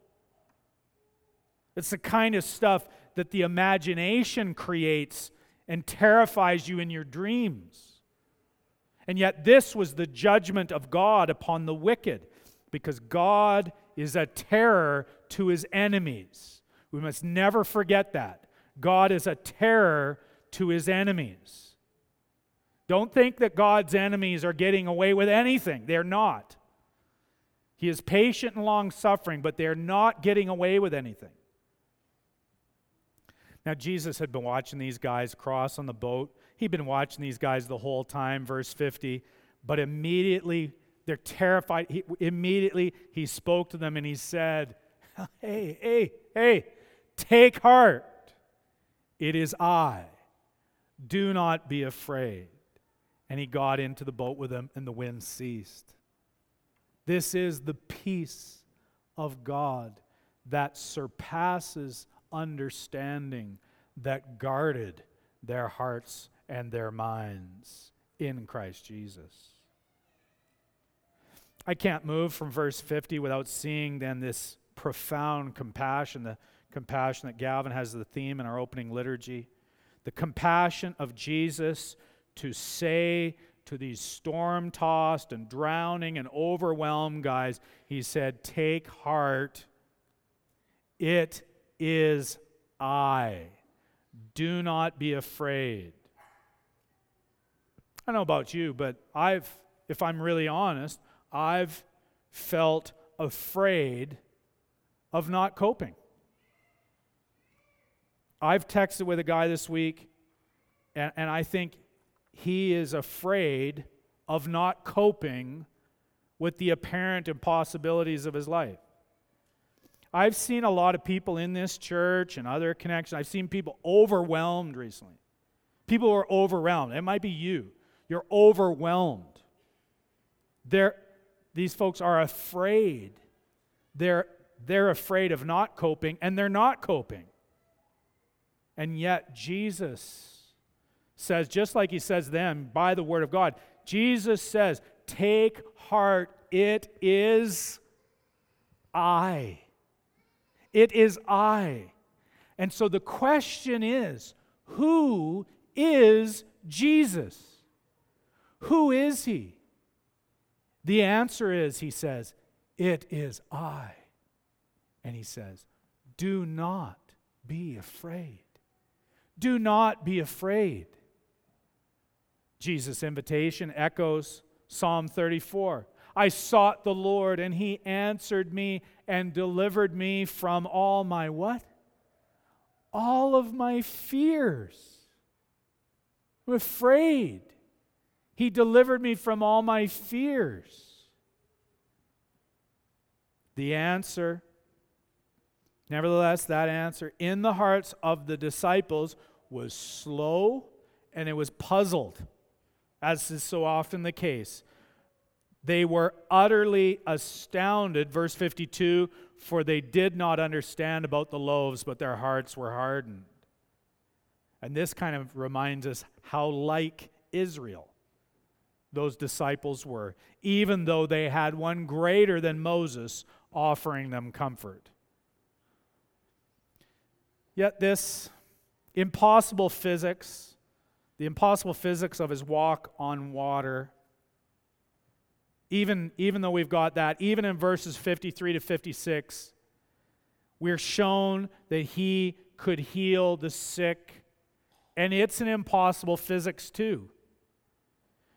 [1.76, 5.32] It's the kind of stuff that the imagination creates
[5.68, 7.91] and terrifies you in your dreams.
[9.08, 12.28] And yet, this was the judgment of God upon the wicked,
[12.72, 16.62] because God is a terror to his enemies.
[16.92, 18.46] We must never forget that.
[18.80, 20.20] God is a terror
[20.52, 21.76] to his enemies.
[22.88, 25.86] Don't think that God's enemies are getting away with anything.
[25.86, 26.56] They're not.
[27.78, 31.32] He is patient and long suffering, but they're not getting away with anything.
[33.66, 36.36] Now, Jesus had been watching these guys cross on the boat.
[36.62, 39.24] He'd been watching these guys the whole time, verse 50.
[39.66, 40.74] But immediately,
[41.08, 41.88] they're terrified.
[41.90, 44.76] He, immediately, he spoke to them and he said,
[45.40, 46.66] Hey, hey, hey,
[47.18, 48.06] take heart.
[49.18, 50.04] It is I.
[51.08, 52.50] Do not be afraid.
[53.28, 55.96] And he got into the boat with them, and the wind ceased.
[57.08, 58.62] This is the peace
[59.18, 60.00] of God
[60.46, 63.58] that surpasses understanding,
[63.98, 65.02] that guarded
[65.42, 69.56] their hearts and their minds in Christ Jesus.
[71.66, 76.38] I can't move from verse 50 without seeing then this profound compassion, the
[76.72, 79.48] compassion that Gavin has the theme in our opening liturgy.
[80.04, 81.96] The compassion of Jesus
[82.36, 89.66] to say to these storm tossed and drowning and overwhelmed guys, he said, Take heart,
[91.00, 91.44] it
[91.80, 92.38] is
[92.78, 93.44] I.
[94.34, 95.94] Do not be afraid.
[98.02, 99.50] I don't know about you, but I've,
[99.88, 101.00] if I'm really honest,
[101.32, 101.84] I've
[102.32, 104.18] felt afraid
[105.14, 105.96] of not coping.
[108.42, 110.10] I've texted with a guy this week,
[110.96, 111.74] and, and I think
[112.34, 113.86] he is afraid
[114.28, 115.68] of not coping
[116.40, 118.80] with the apparent impossibilities of his life.
[120.12, 123.78] I've seen a lot of people in this church and other connections, I've seen people
[123.86, 125.20] overwhelmed recently.
[125.86, 126.94] People are overwhelmed.
[126.94, 127.72] It might be you.
[128.12, 129.40] You're overwhelmed.
[130.66, 130.96] They're,
[131.54, 133.14] these folks are afraid.
[133.96, 134.26] They're,
[134.66, 137.24] they're afraid of not coping, and they're not coping.
[138.76, 140.42] And yet, Jesus
[141.16, 143.56] says, just like he says them by the word of God,
[143.86, 147.80] Jesus says, Take heart, it is
[148.94, 149.60] I.
[150.74, 151.94] It is I.
[152.58, 154.34] And so the question is
[154.66, 155.46] who
[155.78, 157.51] is Jesus?
[158.62, 159.56] Who is he?
[160.84, 162.34] The answer is, he says,
[162.78, 163.92] it is I.
[165.04, 165.66] And he says,
[166.18, 167.00] do not
[167.46, 168.44] be afraid.
[169.38, 170.88] Do not be afraid.
[172.60, 175.88] Jesus' invitation echoes Psalm 34.
[176.16, 181.64] I sought the Lord, and he answered me and delivered me from all my what?
[182.94, 184.76] All of my fears.
[186.48, 187.42] I'm afraid.
[188.36, 191.08] He delivered me from all my fears.
[193.56, 194.42] The answer,
[195.90, 199.16] nevertheless, that answer in the hearts of the disciples
[199.50, 200.66] was slow
[201.14, 202.26] and it was puzzled,
[203.02, 204.64] as is so often the case.
[205.64, 209.10] They were utterly astounded, verse 52
[209.42, 213.26] for they did not understand about the loaves, but their hearts were hardened.
[214.62, 217.91] And this kind of reminds us how like Israel
[218.94, 224.90] those disciples were, even though they had one greater than Moses offering them comfort.
[227.56, 228.30] Yet, this
[228.96, 230.56] impossible physics,
[231.18, 233.92] the impossible physics of his walk on water,
[235.70, 239.54] even, even though we've got that, even in verses 53 to 56,
[240.60, 244.24] we're shown that he could heal the sick.
[244.98, 247.10] And it's an impossible physics, too.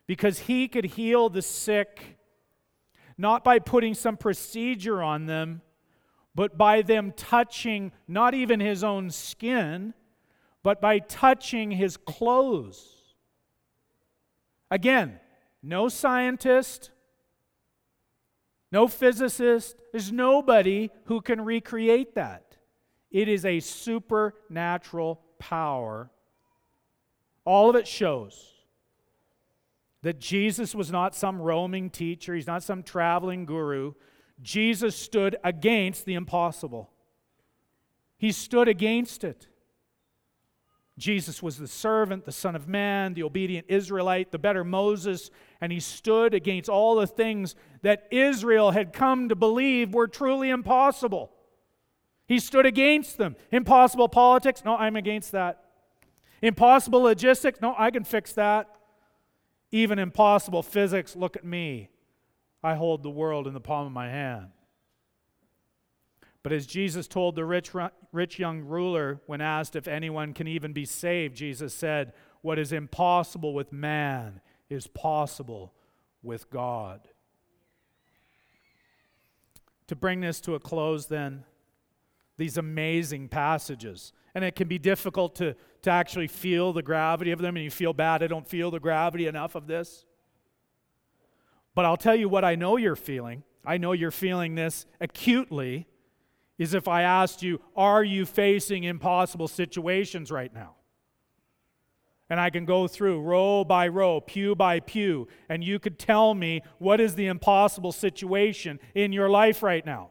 [0.07, 2.19] Because he could heal the sick
[3.17, 5.63] not by putting some procedure on them,
[6.35, 9.95] but by them touching not even his own skin,
[10.63, 13.15] but by touching his clothes.
[14.71, 15.21] Again,
[15.63, 16.91] no scientist,
[18.73, 22.57] no physicist, there's nobody who can recreate that.
[23.13, 26.11] It is a supernatural power.
[27.45, 28.54] All of it shows
[30.05, 33.95] that Jesus was not some roaming teacher, he's not some traveling guru.
[34.43, 36.91] Jesus stood against the impossible,
[38.19, 39.49] he stood against it.
[40.97, 45.29] Jesus was the servant, the Son of Man, the obedient Israelite, the better Moses,
[45.61, 50.51] and he stood against all the things that Israel had come to believe were truly
[50.51, 51.33] impossible.
[52.29, 53.35] He stood against them.
[53.51, 54.63] Impossible politics?
[54.65, 55.65] No, I'm against that.
[56.43, 57.61] Impossible logistics?
[57.61, 58.69] No, I can fix that.
[59.75, 61.17] Even impossible physics?
[61.17, 61.89] Look at me.
[62.63, 64.51] I hold the world in the palm of my hand.
[66.45, 67.73] But as Jesus told the rich,
[68.13, 72.71] rich young ruler when asked if anyone can even be saved, Jesus said, What is
[72.71, 75.75] impossible with man is possible
[76.23, 77.09] with God.
[79.89, 81.43] To bring this to a close, then,
[82.37, 84.13] these amazing passages.
[84.35, 87.71] And it can be difficult to, to actually feel the gravity of them, and you
[87.71, 90.05] feel bad, I don't feel the gravity enough of this.
[91.75, 93.43] But I'll tell you what I know you're feeling.
[93.65, 95.87] I know you're feeling this acutely.
[96.57, 100.77] Is if I asked you, Are you facing impossible situations right now?
[102.31, 106.35] And I can go through row by row, pew by pew, and you could tell
[106.35, 110.11] me what is the impossible situation in your life right now.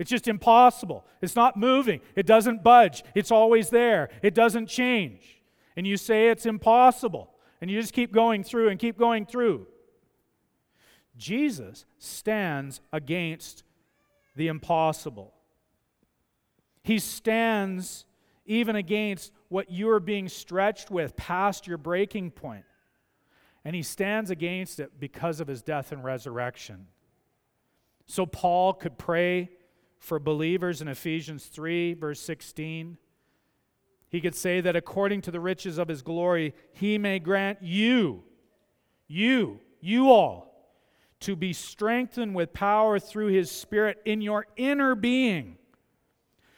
[0.00, 1.04] It's just impossible.
[1.20, 5.42] It's not moving, it doesn't budge, it's always there, it doesn't change.
[5.76, 7.30] And you say it's impossible,
[7.60, 9.66] and you just keep going through and keep going through.
[11.18, 13.62] Jesus stands against
[14.36, 15.34] the impossible.
[16.82, 18.06] He stands
[18.46, 22.64] even against what you are being stretched with past your breaking point.
[23.66, 26.86] And he stands against it because of his death and resurrection.
[28.06, 29.50] So Paul could pray
[30.00, 32.96] for believers in Ephesians 3, verse 16.
[34.08, 38.24] He could say that according to the riches of his glory, he may grant you,
[39.06, 40.50] you, you all,
[41.20, 45.58] to be strengthened with power through his Spirit in your inner being,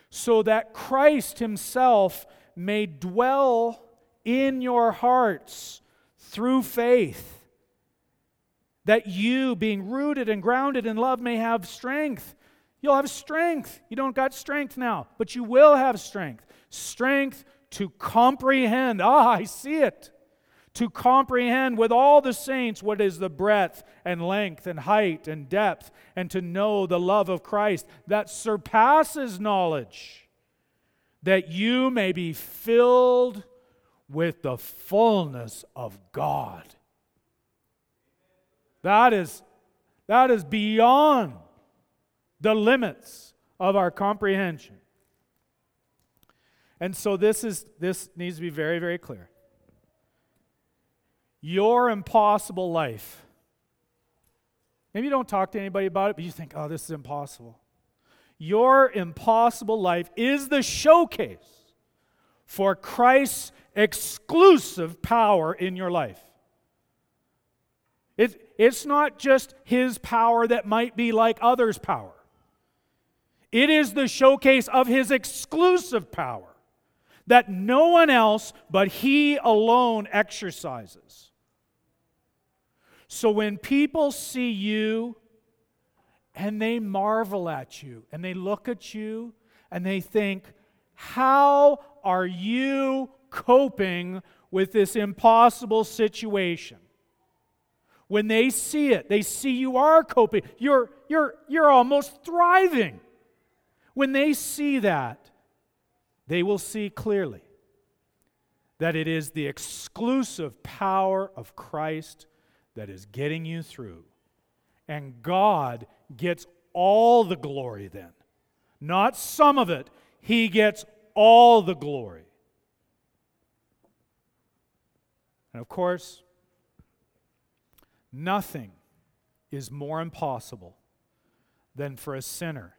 [0.08, 3.82] so that Christ himself may dwell
[4.24, 5.82] in your hearts
[6.16, 7.40] through faith.
[8.84, 12.34] That you, being rooted and grounded in love, may have strength.
[12.82, 13.80] You'll have strength.
[13.88, 16.44] You don't got strength now, but you will have strength.
[16.68, 19.00] Strength to comprehend.
[19.00, 20.10] Ah, I see it
[20.74, 25.48] to comprehend with all the saints what is the breadth and length and height and
[25.48, 30.28] depth, and to know the love of Christ that surpasses knowledge,
[31.22, 33.44] that you may be filled
[34.08, 36.64] with the fullness of God.
[38.82, 39.42] That is,
[40.08, 41.34] that is beyond
[42.42, 44.76] the limits of our comprehension.
[46.80, 49.30] And so this is this needs to be very, very clear
[51.42, 53.26] your impossible life.
[54.94, 57.58] Maybe you don't talk to anybody about it, but you think, oh, this is impossible.
[58.38, 61.38] Your impossible life is the showcase
[62.46, 66.20] for Christ's exclusive power in your life.
[68.16, 72.12] It, it's not just his power that might be like others' power,
[73.52, 76.48] it is the showcase of his exclusive power
[77.26, 81.30] that no one else but he alone exercises.
[83.06, 85.16] So when people see you
[86.34, 89.34] and they marvel at you and they look at you
[89.70, 90.44] and they think,
[90.94, 96.78] How are you coping with this impossible situation?
[98.08, 100.42] When they see it, they see you are coping.
[100.58, 103.00] You're, you're, you're almost thriving.
[103.94, 105.30] When they see that,
[106.26, 107.42] they will see clearly
[108.78, 112.26] that it is the exclusive power of Christ
[112.74, 114.04] that is getting you through.
[114.88, 115.86] And God
[116.16, 118.12] gets all the glory then.
[118.80, 119.88] Not some of it,
[120.20, 120.84] He gets
[121.14, 122.24] all the glory.
[125.52, 126.22] And of course,
[128.12, 128.72] nothing
[129.50, 130.76] is more impossible
[131.74, 132.74] than for a sinner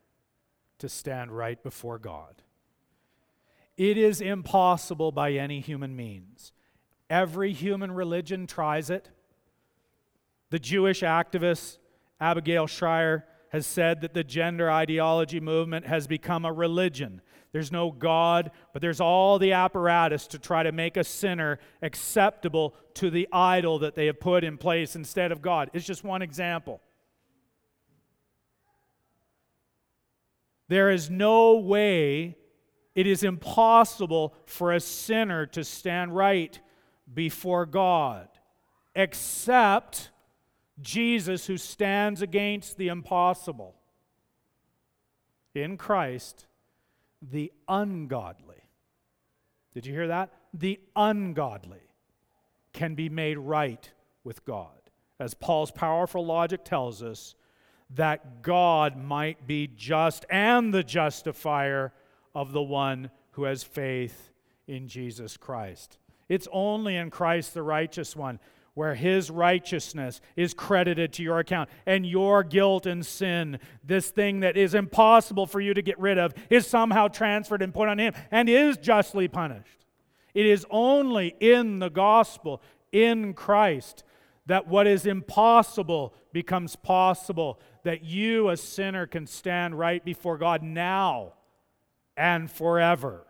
[0.79, 2.41] to stand right before God.
[3.77, 6.51] It is impossible by any human means.
[7.09, 9.09] Every human religion tries it.
[10.49, 11.77] The Jewish activist
[12.19, 17.21] Abigail Shrier has said that the gender ideology movement has become a religion.
[17.51, 22.73] There's no God, but there's all the apparatus to try to make a sinner acceptable
[22.95, 25.69] to the idol that they have put in place instead of God.
[25.73, 26.81] It's just one example.
[30.67, 32.37] There is no way,
[32.95, 36.59] it is impossible for a sinner to stand right
[37.13, 38.27] before God
[38.95, 40.09] except
[40.81, 43.75] Jesus who stands against the impossible.
[45.53, 46.45] In Christ,
[47.21, 48.63] the ungodly.
[49.73, 50.31] Did you hear that?
[50.53, 51.91] The ungodly
[52.73, 53.91] can be made right
[54.23, 54.69] with God.
[55.19, 57.35] As Paul's powerful logic tells us,
[57.95, 61.93] that God might be just and the justifier
[62.33, 64.31] of the one who has faith
[64.67, 65.97] in Jesus Christ.
[66.29, 68.39] It's only in Christ, the righteous one,
[68.73, 74.39] where his righteousness is credited to your account and your guilt and sin, this thing
[74.39, 77.99] that is impossible for you to get rid of, is somehow transferred and put on
[77.99, 79.85] him and is justly punished.
[80.33, 84.03] It is only in the gospel, in Christ,
[84.47, 90.63] that what is impossible becomes possible, that you, a sinner, can stand right before God
[90.63, 91.33] now
[92.15, 93.25] and forever.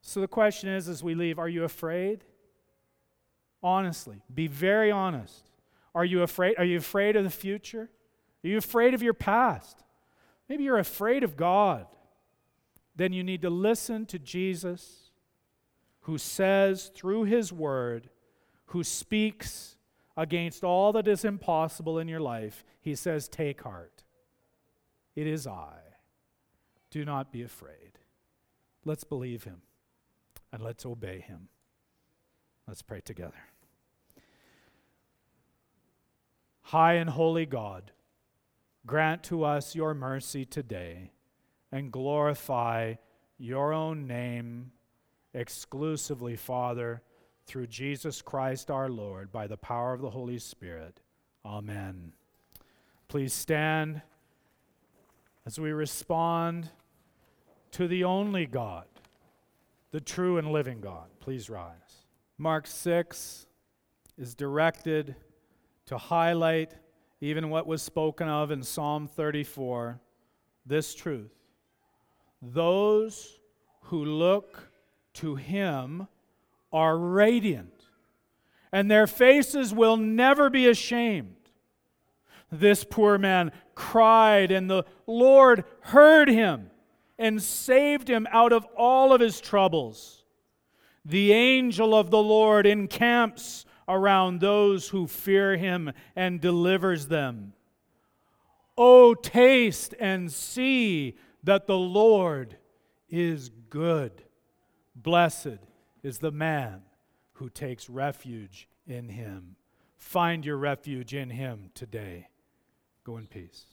[0.00, 2.24] So the question is as we leave, are you afraid?
[3.62, 5.50] Honestly, be very honest.
[5.94, 6.56] Are you afraid?
[6.58, 7.90] Are you afraid of the future?
[8.44, 9.82] Are you afraid of your past?
[10.48, 11.86] Maybe you're afraid of God.
[12.94, 15.10] Then you need to listen to Jesus,
[16.02, 18.08] who says through his word,
[18.66, 19.75] who speaks
[20.16, 22.64] against all that is impossible in your life.
[22.80, 24.04] He says, Take heart.
[25.14, 25.78] It is I.
[26.90, 27.98] Do not be afraid.
[28.84, 29.62] Let's believe him
[30.52, 31.48] and let's obey him.
[32.66, 33.44] Let's pray together.
[36.62, 37.92] High and holy God,
[38.86, 41.12] grant to us your mercy today
[41.70, 42.94] and glorify
[43.38, 44.72] your own name
[45.32, 47.02] exclusively, Father,
[47.46, 51.00] through Jesus Christ our Lord, by the power of the Holy Spirit.
[51.44, 52.12] Amen.
[53.08, 54.02] Please stand
[55.44, 56.70] as we respond
[57.72, 58.86] to the only God
[59.92, 61.08] the true and living God.
[61.20, 62.04] Please rise.
[62.36, 63.46] Mark 6
[64.18, 65.16] is directed
[65.86, 66.74] to highlight
[67.20, 69.98] even what was spoken of in Psalm 34
[70.66, 71.32] this truth.
[72.42, 73.38] Those
[73.84, 74.68] who look
[75.14, 76.08] to him
[76.76, 77.86] are radiant,
[78.70, 81.34] and their faces will never be ashamed.
[82.52, 86.70] This poor man cried, and the Lord heard him
[87.18, 90.24] and saved him out of all of his troubles.
[91.02, 97.54] The angel of the Lord encamps around those who fear him and delivers them.
[98.76, 102.58] Oh, taste and see that the Lord
[103.08, 104.24] is good.
[104.94, 105.56] Blessed
[106.06, 106.82] is the man
[107.32, 109.56] who takes refuge in him.
[109.96, 112.28] Find your refuge in him today.
[113.02, 113.64] Go in peace.